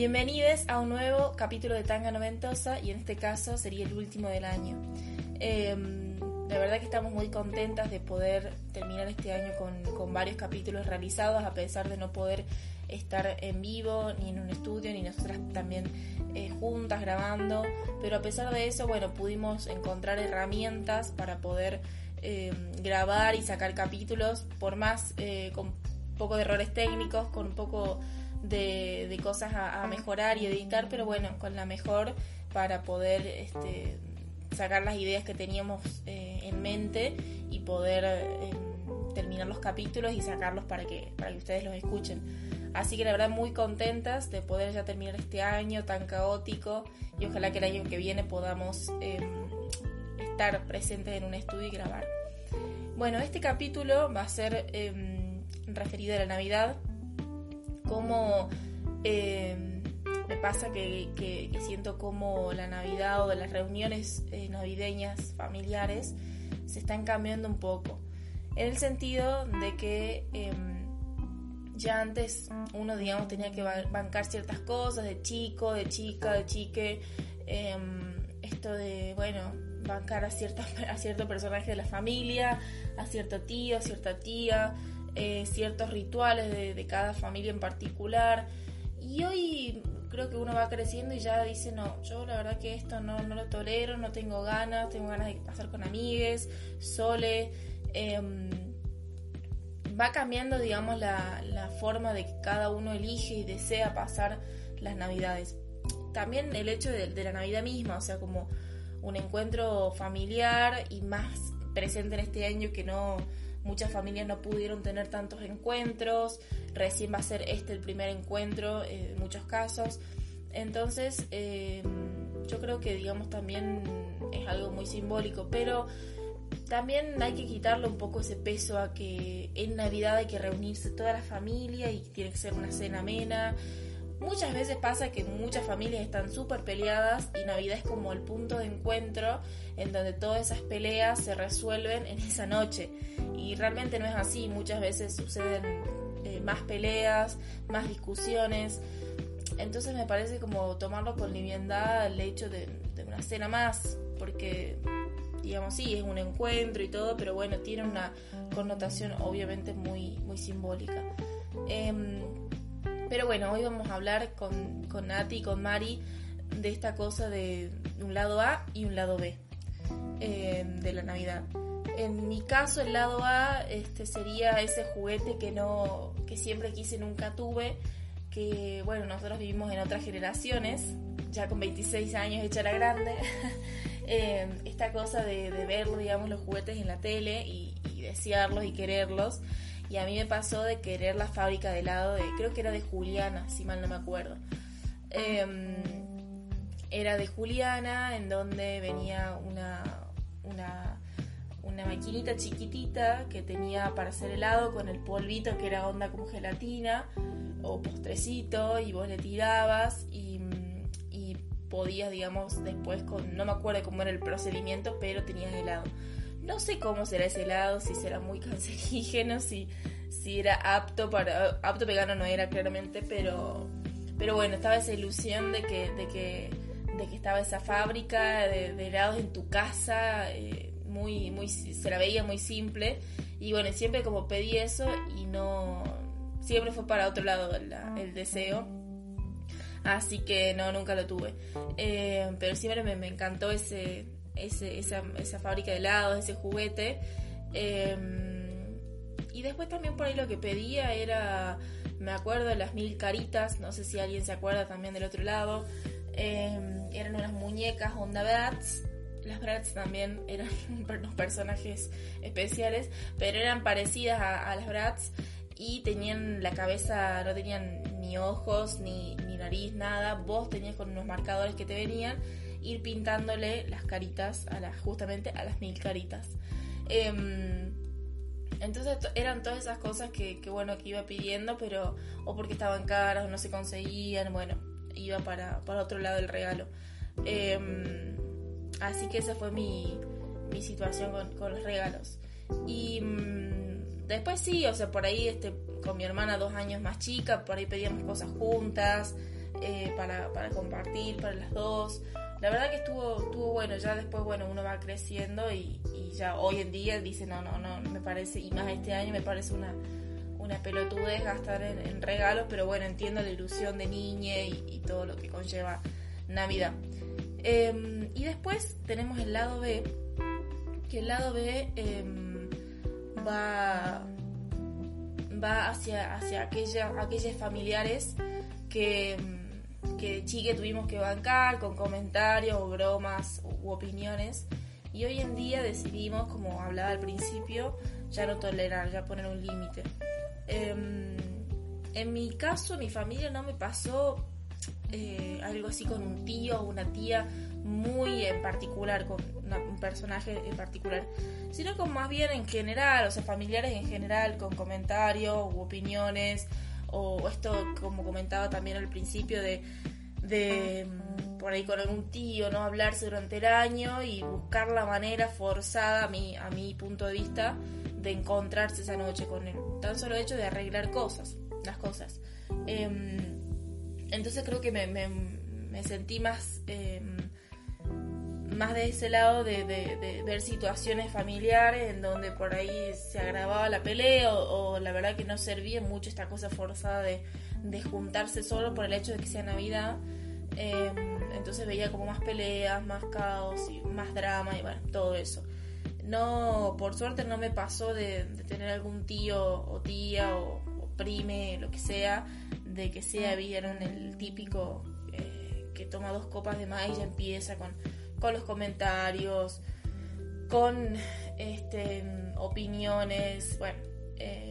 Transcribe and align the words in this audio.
Bienvenidos 0.00 0.64
a 0.68 0.80
un 0.80 0.88
nuevo 0.88 1.34
capítulo 1.36 1.74
de 1.74 1.84
Tanga 1.84 2.10
Noventosa 2.10 2.80
y 2.80 2.90
en 2.90 3.00
este 3.00 3.16
caso 3.16 3.58
sería 3.58 3.84
el 3.84 3.92
último 3.92 4.28
del 4.28 4.46
año. 4.46 4.74
Em, 5.40 6.18
la 6.48 6.56
verdad 6.56 6.78
que 6.78 6.86
estamos 6.86 7.12
muy 7.12 7.28
contentas 7.28 7.90
de 7.90 8.00
poder 8.00 8.54
terminar 8.72 9.08
este 9.08 9.30
año 9.34 9.52
con, 9.58 10.14
varios 10.14 10.38
capítulos 10.38 10.86
realizados 10.86 11.44
a 11.44 11.52
pesar 11.52 11.90
de 11.90 11.98
no 11.98 12.14
poder 12.14 12.46
estar 12.88 13.36
en 13.42 13.60
vivo 13.60 14.14
ni 14.18 14.30
en 14.30 14.40
un 14.40 14.48
estudio 14.48 14.90
ni 14.90 15.02
nosotras 15.02 15.38
también 15.52 15.84
eh, 16.34 16.48
juntas 16.58 17.02
grabando 17.02 17.62
pero 18.00 18.16
a 18.16 18.22
pesar 18.22 18.50
de 18.54 18.68
eso 18.68 18.86
bueno 18.86 19.12
pudimos 19.12 19.66
encontrar 19.66 20.18
herramientas 20.18 21.12
para 21.14 21.42
poder 21.42 21.82
em, 22.22 22.72
grabar 22.82 23.34
y 23.34 23.42
sacar 23.42 23.74
capítulos 23.74 24.46
por 24.58 24.76
más 24.76 25.12
eh, 25.18 25.52
con 25.54 25.74
poco 26.16 26.36
de 26.36 26.42
errores 26.42 26.72
técnicos 26.72 27.28
con 27.28 27.48
un 27.48 27.54
poco 27.54 28.00
de, 28.42 29.18
cosas 29.22 29.52
a, 29.54 29.86
mejorar 29.86 30.38
y 30.38 30.46
editar, 30.46 30.88
pero 30.88 31.04
bueno, 31.04 31.30
con 31.38 31.56
la 31.56 31.66
mejor 31.66 32.14
para 32.52 32.82
poder 32.82 33.26
este, 33.26 33.96
sacar 34.56 34.82
las 34.82 34.96
ideas 34.96 35.24
que 35.24 35.34
teníamos 35.34 35.80
eh, 36.06 36.40
en 36.42 36.62
mente 36.62 37.16
y 37.50 37.60
poder 37.60 38.04
eh, 38.04 38.50
terminar 39.14 39.46
los 39.46 39.58
capítulos 39.58 40.12
y 40.12 40.20
sacarlos 40.20 40.64
para 40.64 40.84
que, 40.84 41.12
para 41.16 41.30
que 41.32 41.38
ustedes 41.38 41.64
los 41.64 41.74
escuchen. 41.74 42.20
Así 42.74 42.96
que 42.96 43.04
la 43.04 43.12
verdad 43.12 43.30
muy 43.30 43.52
contentas 43.52 44.30
de 44.30 44.42
poder 44.42 44.72
ya 44.72 44.84
terminar 44.84 45.16
este 45.16 45.42
año 45.42 45.84
tan 45.84 46.06
caótico 46.06 46.84
y 47.18 47.26
ojalá 47.26 47.50
que 47.52 47.58
el 47.58 47.64
año 47.64 47.84
que 47.84 47.96
viene 47.96 48.24
podamos 48.24 48.90
em, 49.00 49.24
estar 50.18 50.64
presentes 50.66 51.16
en 51.16 51.24
un 51.24 51.34
estudio 51.34 51.66
y 51.66 51.70
grabar. 51.70 52.04
Bueno, 52.96 53.18
este 53.18 53.40
capítulo 53.40 54.12
va 54.12 54.22
a 54.22 54.28
ser 54.28 54.66
em, 54.72 55.42
referido 55.66 56.14
a 56.14 56.18
la 56.18 56.26
Navidad, 56.26 56.76
cómo 57.90 58.48
eh, 59.02 59.82
me 60.28 60.36
pasa 60.36 60.72
que, 60.72 61.50
siento 61.66 61.98
como 61.98 62.52
la 62.52 62.68
Navidad 62.68 63.26
o 63.26 63.34
las 63.34 63.50
reuniones 63.50 64.22
eh, 64.30 64.48
navideñas 64.48 65.34
familiares 65.36 66.14
se 66.66 66.78
están 66.78 67.04
cambiando 67.04 67.48
un 67.48 67.58
poco. 67.58 67.98
En 68.54 68.68
el 68.68 68.78
sentido 68.78 69.44
de 69.46 69.76
que 69.76 70.28
em, 70.32 70.86
ya 71.76 72.00
antes 72.00 72.48
uno, 72.74 72.96
digamos, 72.96 73.26
tenía 73.26 73.50
que 73.50 73.62
bancar 73.62 74.24
ciertas 74.24 74.60
cosas 74.60 75.04
de 75.04 75.20
chico, 75.22 75.72
de 75.72 75.88
chica, 75.88 76.32
de 76.34 76.46
chique. 76.46 77.00
Em, 77.46 78.14
esto 78.42 78.72
de, 78.72 79.14
bueno, 79.16 79.52
bancar 79.84 80.24
a, 80.24 80.30
cierta, 80.30 80.64
a 80.88 80.96
cierto 80.96 81.26
personaje 81.26 81.72
de 81.72 81.76
la 81.76 81.86
familia, 81.86 82.60
a 82.96 83.06
cierto 83.06 83.40
tío, 83.40 83.78
a 83.78 83.80
cierta 83.80 84.20
tía, 84.20 84.76
eh, 85.14 85.44
ciertos 85.46 85.90
rituales 85.90 86.50
de, 86.50 86.86
cada 86.86 87.14
familia 87.14 87.50
en 87.50 87.60
particular. 87.60 88.48
Y 89.00 89.24
hoy 89.24 89.82
creo 90.10 90.30
que 90.30 90.36
uno 90.36 90.54
va 90.54 90.68
creciendo 90.68 91.14
y 91.14 91.18
ya 91.18 91.42
dice, 91.44 91.72
no, 91.72 92.02
yo 92.02 92.26
la 92.26 92.36
verdad 92.36 92.58
que 92.58 92.74
esto 92.74 93.00
no, 93.00 93.18
no 93.22 93.34
lo 93.34 93.46
tolero, 93.46 93.96
no 93.96 94.12
tengo 94.12 94.42
ganas, 94.42 94.90
tengo 94.90 95.08
ganas 95.08 95.28
de 95.28 95.34
pasar 95.34 95.70
con 95.70 95.82
amigues, 95.82 96.48
sole. 96.78 97.50
Em, 97.92 98.50
va 99.98 100.12
cambiando, 100.12 100.58
digamos, 100.58 100.98
la, 100.98 101.42
la 101.44 101.68
forma 101.68 102.12
de 102.12 102.26
que 102.26 102.40
cada 102.42 102.70
uno 102.70 102.92
elige 102.92 103.34
y 103.34 103.44
desea 103.44 103.94
pasar 103.94 104.40
las 104.80 104.96
navidades. 104.96 105.56
También 106.12 106.54
el 106.54 106.68
hecho 106.68 106.90
de, 106.90 107.08
de 107.08 107.24
la 107.24 107.32
Navidad 107.32 107.62
misma, 107.62 107.96
o 107.96 108.00
sea, 108.00 108.18
como 108.18 108.48
un 109.02 109.16
encuentro 109.16 109.92
familiar 109.92 110.84
y 110.90 111.02
más 111.02 111.52
presente 111.74 112.14
en 112.14 112.20
este 112.20 112.46
año 112.46 112.72
que 112.72 112.84
no, 112.84 113.16
muchas 113.64 113.90
familias 113.90 114.26
no 114.26 114.40
pudieron 114.40 114.82
tener 114.82 115.08
tantos 115.08 115.42
encuentros, 115.42 116.40
recién 116.74 117.12
va 117.12 117.18
a 117.18 117.22
ser 117.22 117.42
este 117.48 117.72
el 117.72 117.80
primer 117.80 118.08
encuentro 118.08 118.84
eh, 118.84 119.12
en 119.12 119.18
muchos 119.18 119.44
casos. 119.44 120.00
Entonces, 120.52 121.26
eh, 121.30 121.82
yo 122.48 122.60
creo 122.60 122.80
que 122.80 122.94
digamos 122.94 123.30
también 123.30 123.82
es 124.32 124.48
algo 124.48 124.70
muy 124.70 124.86
simbólico, 124.86 125.48
pero 125.50 125.86
también 126.68 127.20
hay 127.22 127.34
que 127.34 127.46
quitarle 127.46 127.86
un 127.88 127.98
poco 127.98 128.20
ese 128.20 128.36
peso 128.36 128.78
a 128.78 128.92
que 128.94 129.50
en 129.54 129.76
Navidad 129.76 130.16
hay 130.16 130.26
que 130.26 130.38
reunirse 130.38 130.90
toda 130.90 131.12
la 131.12 131.22
familia 131.22 131.90
y 131.90 132.00
tiene 132.00 132.30
que 132.30 132.38
ser 132.38 132.54
una 132.54 132.72
cena 132.72 133.00
amena. 133.00 133.56
Muchas 134.20 134.52
veces 134.52 134.76
pasa 134.76 135.10
que 135.10 135.24
muchas 135.24 135.64
familias 135.64 136.02
están 136.02 136.30
súper 136.30 136.62
peleadas 136.62 137.30
y 137.40 137.46
Navidad 137.46 137.78
es 137.78 137.84
como 137.84 138.12
el 138.12 138.20
punto 138.20 138.58
de 138.58 138.66
encuentro 138.66 139.40
en 139.76 139.92
donde 139.92 140.12
todas 140.12 140.42
esas 140.42 140.60
peleas 140.60 141.20
se 141.20 141.34
resuelven 141.34 142.06
en 142.06 142.18
esa 142.18 142.46
noche. 142.46 142.90
Y 143.36 143.54
realmente 143.54 143.98
no 143.98 144.04
es 144.04 144.14
así, 144.14 144.48
muchas 144.48 144.80
veces 144.80 145.16
suceden 145.16 145.64
eh, 146.24 146.40
más 146.44 146.60
peleas, 146.60 147.38
más 147.68 147.88
discusiones. 147.88 148.80
Entonces 149.56 149.94
me 149.94 150.06
parece 150.06 150.38
como 150.38 150.76
tomarlo 150.76 151.16
con 151.16 151.32
liviandad 151.32 152.06
el 152.06 152.20
hecho 152.20 152.50
de, 152.50 152.68
una 153.06 153.22
cena 153.22 153.48
más, 153.48 153.96
porque 154.18 154.76
digamos 155.42 155.74
sí, 155.74 155.94
es 155.94 156.02
un 156.02 156.18
encuentro 156.18 156.82
y 156.82 156.88
todo, 156.88 157.16
pero 157.16 157.32
bueno, 157.32 157.58
tiene 157.58 157.84
una 157.84 158.12
connotación 158.54 159.12
obviamente 159.20 159.72
muy, 159.72 160.18
muy 160.18 160.36
simbólica. 160.36 161.02
Em, 161.68 162.20
pero 163.10 163.26
bueno, 163.26 163.50
hoy 163.50 163.64
vamos 163.64 163.90
a 163.90 163.96
hablar 163.96 164.34
con, 164.36 164.84
con 164.84 165.08
Nati 165.08 165.38
y 165.38 165.42
con 165.42 165.60
Mari 165.60 166.00
de 166.56 166.68
esta 166.68 166.94
cosa 166.94 167.28
de 167.28 167.70
un 168.00 168.14
lado 168.14 168.40
A 168.40 168.64
y 168.72 168.84
un 168.84 168.94
lado 168.94 169.18
B 169.18 169.36
eh, 170.20 170.64
de 170.64 170.92
la 170.92 171.02
Navidad. 171.02 171.42
En 171.98 172.28
mi 172.28 172.40
caso, 172.40 172.80
el 172.82 172.92
lado 172.92 173.18
A 173.24 173.62
este, 173.68 174.06
sería 174.06 174.60
ese 174.60 174.84
juguete 174.94 175.38
que 175.38 175.50
no, 175.50 176.14
que 176.28 176.36
siempre 176.36 176.72
quise 176.72 176.98
nunca 176.98 177.34
tuve, 177.34 177.76
que 178.30 178.82
bueno, 178.84 179.06
nosotros 179.06 179.40
vivimos 179.40 179.72
en 179.72 179.80
otras 179.80 180.04
generaciones, 180.04 180.94
ya 181.32 181.48
con 181.48 181.58
26 181.58 182.14
años 182.14 182.44
hecha 182.44 182.62
la 182.62 182.72
grande, 182.72 183.12
eh, 184.06 184.48
esta 184.64 184.92
cosa 184.92 185.24
de, 185.24 185.50
ver, 185.66 185.88
digamos, 185.98 186.28
los 186.28 186.40
juguetes 186.42 186.78
en 186.78 186.86
la 186.86 186.98
tele 186.98 187.44
y, 187.44 187.74
y 187.92 188.02
desearlos 188.02 188.64
y 188.64 188.72
quererlos. 188.72 189.40
Y 189.90 189.96
a 189.96 190.06
mí 190.06 190.16
me 190.16 190.24
pasó 190.24 190.62
de 190.62 190.80
querer 190.80 191.16
la 191.16 191.26
fábrica 191.26 191.72
de 191.72 191.80
helado 191.80 192.14
de, 192.14 192.22
creo 192.36 192.54
que 192.54 192.60
era 192.60 192.70
de 192.70 192.80
Juliana, 192.80 193.50
si 193.50 193.64
mal 193.64 193.82
no 193.82 193.88
me 193.88 193.96
acuerdo. 193.96 194.36
Em, 195.10 195.74
era 196.90 197.16
de 197.16 197.26
Juliana, 197.26 198.16
en 198.16 198.28
donde 198.28 198.80
venía 198.80 199.36
una, 199.44 199.82
una, 200.44 201.00
una 201.64 201.86
maquinita 201.86 202.36
chiquitita 202.36 203.26
que 203.28 203.42
tenía 203.42 203.92
para 203.96 204.10
hacer 204.10 204.30
helado 204.30 204.72
con 204.72 204.88
el 204.88 205.00
polvito 205.00 205.58
que 205.58 205.66
era 205.66 205.88
onda 205.88 206.10
como 206.10 206.28
gelatina 206.28 207.06
o 207.62 207.82
postrecito 207.82 208.78
y 208.78 208.92
vos 208.92 209.08
le 209.08 209.16
tirabas 209.16 210.06
y, 210.12 210.40
y 211.10 211.36
podías, 211.68 212.12
digamos, 212.12 212.62
después 212.62 213.02
con, 213.02 213.36
no 213.36 213.44
me 213.44 213.50
acuerdo 213.52 213.82
cómo 213.82 214.02
era 214.02 214.12
el 214.12 214.20
procedimiento, 214.20 214.98
pero 215.00 215.24
tenías 215.24 215.52
helado. 215.52 215.82
No 216.50 216.58
sé 216.58 216.80
cómo 216.80 217.06
será 217.06 217.26
ese 217.26 217.44
helado, 217.44 217.78
si 217.78 217.94
será 217.94 218.18
muy 218.18 218.40
cancerígeno, 218.40 219.38
si, 219.38 219.68
si 220.08 220.40
era 220.40 220.56
apto 220.56 221.08
para. 221.08 221.60
apto 221.62 221.86
vegano 221.86 222.16
no 222.16 222.24
era 222.24 222.48
claramente, 222.48 223.02
pero. 223.02 223.68
Pero 224.18 224.34
bueno, 224.34 224.56
estaba 224.56 224.76
esa 224.76 224.92
ilusión 224.92 225.52
de 225.52 225.62
que, 225.62 225.92
de 225.92 226.08
que, 226.08 226.50
de 226.98 227.06
que 227.06 227.16
estaba 227.16 227.40
esa 227.40 227.60
fábrica 227.60 228.48
de, 228.48 228.66
helados 228.86 229.18
en 229.18 229.32
tu 229.32 229.48
casa, 229.48 230.30
eh, 230.32 230.74
muy, 230.86 231.30
muy, 231.30 231.48
se 231.48 231.88
la 231.88 231.98
veía 231.98 232.24
muy 232.24 232.36
simple. 232.36 232.98
Y 233.38 233.52
bueno, 233.52 233.72
siempre 233.72 234.02
como 234.02 234.26
pedí 234.26 234.56
eso 234.56 234.86
y 235.16 235.26
no. 235.26 235.84
Siempre 236.42 236.72
fue 236.72 236.84
para 236.84 237.06
otro 237.06 237.22
lado 237.22 237.54
el, 237.54 238.12
deseo. 238.12 238.66
Así 239.84 240.18
que 240.18 240.52
no, 240.54 240.72
nunca 240.72 240.96
lo 240.96 241.06
tuve. 241.06 241.32
Eh, 241.76 242.28
pero 242.40 242.56
siempre 242.56 242.82
me 242.82 243.06
encantó 243.06 243.50
ese, 243.52 244.06
esa, 244.44 245.02
esa, 245.18 245.38
fábrica 245.38 245.70
de 245.70 245.78
helados, 245.78 246.18
ese 246.18 246.34
juguete. 246.34 247.00
Em, 247.52 248.40
y 249.32 249.42
después 249.42 249.68
también 249.68 249.96
por 249.96 250.06
ahí 250.06 250.14
lo 250.14 250.26
que 250.26 250.36
pedía 250.36 250.92
era, 250.92 251.58
me 251.98 252.12
acuerdo 252.12 252.54
las 252.54 252.74
mil 252.74 252.96
caritas, 252.96 253.60
no 253.60 253.72
sé 253.72 253.84
si 253.84 253.98
alguien 253.98 254.24
se 254.24 254.32
acuerda 254.32 254.66
también 254.66 254.94
del 254.94 255.04
otro 255.04 255.22
lado. 255.22 255.64
Em, 256.14 256.92
eran 256.92 257.14
unas 257.14 257.32
muñecas 257.32 257.92
Onda 257.96 258.22
Bratz. 258.22 258.82
Las 259.24 259.40
Bratz 259.40 259.74
también 259.74 260.20
eran 260.28 260.48
unos 260.88 261.14
personajes 261.14 261.90
especiales, 262.22 262.90
pero 263.18 263.38
eran 263.38 263.62
parecidas 263.62 264.20
a, 264.20 264.54
las 264.56 264.66
Bratz 264.66 265.12
y 265.56 265.82
tenían 265.82 266.42
la 266.42 266.52
cabeza, 266.52 267.22
no 267.22 267.34
tenían 267.34 268.00
ni 268.00 268.16
ojos, 268.16 268.80
ni, 268.80 269.14
ni 269.16 269.36
nariz, 269.36 269.74
nada. 269.74 270.14
Vos 270.14 270.48
tenías 270.50 270.74
con 270.74 270.90
unos 270.90 271.04
marcadores 271.04 271.54
que 271.54 271.66
te 271.66 271.74
venían 271.74 272.18
ir 272.62 272.82
pintándole 272.82 273.68
las 273.68 273.84
caritas 273.84 274.46
a 274.48 274.60
las, 274.60 274.78
justamente 274.80 275.30
a 275.30 275.44
las 275.44 275.60
mil 275.60 275.78
caritas. 275.78 276.28
Em, 276.88 277.72
entonces 278.60 278.98
eran 279.14 279.42
todas 279.42 279.60
esas 279.60 279.78
cosas 279.78 280.10
que, 280.10 280.40
bueno 280.50 280.76
que 280.78 280.90
iba 280.90 281.06
pidiendo, 281.06 281.56
pero 281.56 281.96
o 282.24 282.36
porque 282.36 282.52
estaban 282.52 282.84
caras 282.84 283.24
o 283.24 283.28
no 283.28 283.38
se 283.38 283.50
conseguían, 283.50 284.32
bueno, 284.32 284.56
iba 284.94 285.18
para, 285.20 285.64
para 285.64 285.82
otro 285.82 285.98
lado 285.98 286.16
del 286.16 286.28
regalo. 286.28 286.66
Em, 287.24 288.16
así 288.80 289.08
que 289.08 289.18
esa 289.18 289.34
fue 289.34 289.50
mi, 289.50 289.98
mi 290.50 290.62
situación 290.62 291.12
con, 291.38 291.52
los 291.52 291.62
regalos. 291.62 292.18
Y 292.66 293.00
mm, 293.00 294.06
después 294.06 294.40
sí, 294.40 294.66
o 294.66 294.74
sea, 294.74 294.90
por 294.90 295.06
ahí 295.06 295.28
este, 295.28 295.54
con 295.82 295.96
mi 295.96 296.04
hermana 296.04 296.36
dos 296.36 296.54
años 296.54 296.82
más 296.82 296.98
chica, 296.98 297.44
por 297.44 297.56
ahí 297.56 297.66
pedíamos 297.66 298.04
cosas 298.04 298.28
juntas. 298.38 299.14
eh, 299.62 299.92
para, 299.96 300.32
para 300.32 300.50
compartir 300.50 301.16
para 301.16 301.34
las 301.34 301.52
dos. 301.52 302.02
La 302.40 302.48
verdad 302.48 302.70
que 302.70 302.76
estuvo, 302.76 303.18
estuvo 303.22 303.52
bueno, 303.52 303.76
ya 303.76 303.94
después, 303.94 304.24
bueno, 304.24 304.46
uno 304.50 304.62
va 304.62 304.80
creciendo 304.80 305.52
y, 305.52 305.78
ya 306.14 306.36
hoy 306.36 306.60
en 306.60 306.72
día 306.72 307.00
dice, 307.00 307.26
no, 307.26 307.40
no, 307.40 307.58
no, 307.58 307.80
me 307.90 308.00
parece, 308.00 308.40
y 308.40 308.50
más 308.50 308.68
este 308.70 308.92
año 308.92 309.12
me 309.12 309.22
parece 309.22 309.54
una, 309.54 309.72
una 310.38 310.62
pelotudez 310.62 311.22
gastar 311.22 311.62
en, 311.62 312.02
regalos, 312.02 312.46
pero 312.48 312.66
bueno, 312.66 312.84
entiendo 312.84 313.22
la 313.22 313.30
ilusión 313.30 313.78
de 313.78 313.86
niña 313.86 314.40
y, 314.42 314.82
todo 314.86 315.06
lo 315.06 315.16
que 315.16 315.28
conlleva 315.28 315.80
Navidad. 316.28 316.72
Em, 317.42 318.10
y 318.14 318.24
después 318.24 318.78
tenemos 318.86 319.18
el 319.18 319.32
lado 319.32 319.60
B, 319.60 319.84
que 320.88 320.98
el 320.98 321.08
lado 321.08 321.32
B 321.32 321.70
em, 321.76 322.50
va, 323.26 324.02
va 325.42 325.68
hacia, 325.68 326.16
hacia 326.16 326.42
aquella, 326.42 326.92
aquellos 327.00 327.36
familiares 327.36 328.16
que 328.68 329.12
em, 329.12 329.39
que 329.98 330.24
chique 330.24 330.54
tuvimos 330.54 330.86
que 330.86 330.98
bancar 330.98 331.58
con 331.58 331.76
comentarios 331.76 332.58
o 332.60 332.68
bromas 332.68 333.42
u 333.62 333.70
opiniones 333.70 334.46
y 334.92 335.04
hoy 335.04 335.20
en 335.20 335.36
día 335.36 335.62
decidimos, 335.62 336.26
como 336.32 336.60
hablaba 336.60 336.90
al 336.90 336.98
principio, 336.98 337.76
ya 338.10 338.26
no 338.26 338.36
tolerar, 338.36 338.90
ya 338.90 339.04
poner 339.04 339.26
un 339.26 339.40
límite. 339.40 339.82
Em, 340.48 341.16
en 341.94 342.12
mi 342.12 342.30
caso, 342.30 342.76
mi 342.76 342.90
familia 342.90 343.30
no 343.30 343.42
me 343.42 343.54
pasó 343.54 344.24
eh, 344.92 345.40
algo 345.44 345.68
así 345.68 345.84
con 345.84 346.02
un 346.02 346.24
tío 346.24 346.60
o 346.60 346.64
una 346.64 346.84
tía 346.92 347.28
muy 347.62 348.24
en 348.24 348.42
particular, 348.42 349.06
con 349.06 349.20
un 349.68 349.78
personaje 349.78 350.42
en 350.44 350.56
particular, 350.56 351.04
sino 351.52 351.76
con 351.76 351.92
más 351.92 352.08
bien 352.08 352.30
en 352.32 352.46
general, 352.46 353.06
o 353.06 353.10
sea, 353.10 353.22
familiares 353.22 353.72
en 353.72 353.86
general, 353.86 354.36
con 354.38 354.54
comentarios 354.54 355.54
u 355.54 355.60
opiniones 355.60 356.48
o 356.92 357.28
esto 357.28 357.74
como 357.80 358.04
comentaba 358.04 358.50
también 358.50 358.76
al 358.76 358.88
principio 358.88 359.42
de, 359.42 359.62
mm, 360.86 361.38
por 361.38 361.52
ahí 361.52 361.64
con 361.64 361.80
algún 361.80 362.10
tío, 362.10 362.50
no 362.50 362.62
hablarse 362.62 363.06
durante 363.06 363.38
el 363.38 363.46
año 363.46 364.02
y 364.02 364.22
buscar 364.22 364.70
la 364.70 364.86
manera 364.86 365.28
forzada 365.28 366.04
a 366.04 366.08
mi, 366.08 366.36
a 366.36 366.50
mi 366.50 366.74
punto 366.74 367.06
de 367.06 367.14
vista 367.14 367.56
de 367.96 368.12
encontrarse 368.12 368.82
esa 368.82 368.96
noche 368.96 369.26
con 369.26 369.46
él. 369.46 369.56
Tan 369.80 369.98
solo 369.98 370.14
hecho 370.14 370.36
de 370.36 370.44
arreglar 370.44 370.90
cosas, 370.90 371.36
las 371.64 371.78
cosas. 371.78 372.20
Em, 372.66 373.18
entonces 374.10 374.42
creo 374.44 374.60
que 374.60 374.72
me 374.72 375.82
sentí 375.84 376.20
más 376.20 376.62
em, 376.66 377.29
más 378.56 378.74
de 378.74 378.88
ese 378.88 379.08
lado 379.08 379.44
de, 379.44 379.64
ver 380.24 380.40
situaciones 380.40 381.10
familiares 381.10 381.90
en 381.90 382.02
donde 382.02 382.32
por 382.32 382.54
ahí 382.54 382.92
se 382.94 383.18
agravaba 383.18 383.68
la 383.68 383.82
pelea 383.82 384.34
o, 384.34 384.78
la 384.80 384.92
verdad 384.92 385.16
que 385.16 385.24
no 385.24 385.38
servía 385.38 385.80
mucho 385.80 386.08
esta 386.08 386.28
cosa 386.28 386.50
forzada 386.50 387.02
de, 387.02 387.22
juntarse 387.90 388.42
solo 388.42 388.74
por 388.74 388.84
el 388.84 388.92
hecho 388.92 389.12
de 389.12 389.18
que 389.18 389.26
sea 389.26 389.42
Navidad. 389.42 389.96
Em, 390.56 391.22
entonces 391.32 391.66
veía 391.66 391.92
como 391.92 392.06
más 392.06 392.20
peleas, 392.20 392.84
más 392.84 393.04
caos 393.06 393.70
y 393.70 393.80
más 393.82 394.12
drama 394.14 394.58
y 394.58 394.62
bueno, 394.62 394.80
todo 394.90 395.14
eso. 395.14 395.42
No, 396.04 396.74
por 396.78 396.94
suerte 396.94 397.24
no 397.24 397.38
me 397.38 397.50
pasó 397.50 397.94
de, 397.94 398.24
tener 398.48 398.70
algún 398.70 399.06
tío 399.06 399.62
o 399.62 399.80
tía 399.80 400.36
o, 400.36 400.60
prime, 400.96 401.56
lo 401.58 401.70
que 401.70 401.78
sea, 401.78 402.26
de 402.66 402.90
que 402.90 403.00
sea, 403.00 403.34
vieron 403.34 403.82
el 403.82 404.18
típico 404.18 404.84
eh, 405.14 405.70
que 405.74 405.86
toma 405.86 406.10
dos 406.10 406.26
copas 406.26 406.58
de 406.58 406.66
maíz 406.66 406.98
y 406.98 407.02
empieza 407.02 407.56
con 407.56 407.70
con 408.20 408.34
los 408.34 408.44
comentarios, 408.44 409.60
con 410.48 410.94
este, 411.38 412.04
opiniones. 412.36 413.58
Bueno, 413.58 413.78
eh, 414.16 414.50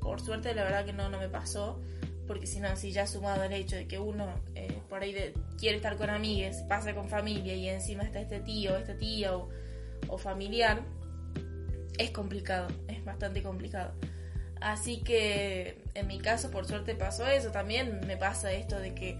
por 0.00 0.20
suerte 0.20 0.54
la 0.54 0.64
verdad 0.64 0.84
que 0.84 0.92
no, 0.92 1.08
no 1.08 1.18
me 1.18 1.28
pasó, 1.28 1.80
porque 2.26 2.46
si 2.46 2.60
no, 2.60 2.74
si 2.76 2.92
ya 2.92 3.06
sumado 3.06 3.44
el 3.44 3.52
hecho 3.52 3.76
de 3.76 3.86
que 3.86 3.98
uno 3.98 4.26
eh, 4.54 4.78
por 4.88 5.02
ahí 5.02 5.14
quiere 5.58 5.76
estar 5.76 5.96
con 5.96 6.10
amigues, 6.10 6.62
pasa 6.68 6.94
con 6.94 7.08
familia 7.08 7.54
y 7.54 7.68
encima 7.68 8.04
está 8.04 8.20
este 8.20 8.40
tío, 8.40 8.76
esta 8.76 8.96
tía 8.96 9.36
o, 9.36 10.18
familiar, 10.18 10.82
es 11.98 12.10
complicado, 12.10 12.68
es 12.88 13.04
bastante 13.04 13.42
complicado. 13.42 13.92
Así 14.60 15.02
que 15.02 15.82
en 15.94 16.06
mi 16.06 16.18
caso, 16.18 16.50
por 16.50 16.66
suerte 16.66 16.94
pasó 16.94 17.26
eso. 17.26 17.50
También 17.50 18.00
me 18.06 18.16
pasa 18.16 18.52
esto 18.52 18.78
de 18.78 18.94
que, 18.94 19.18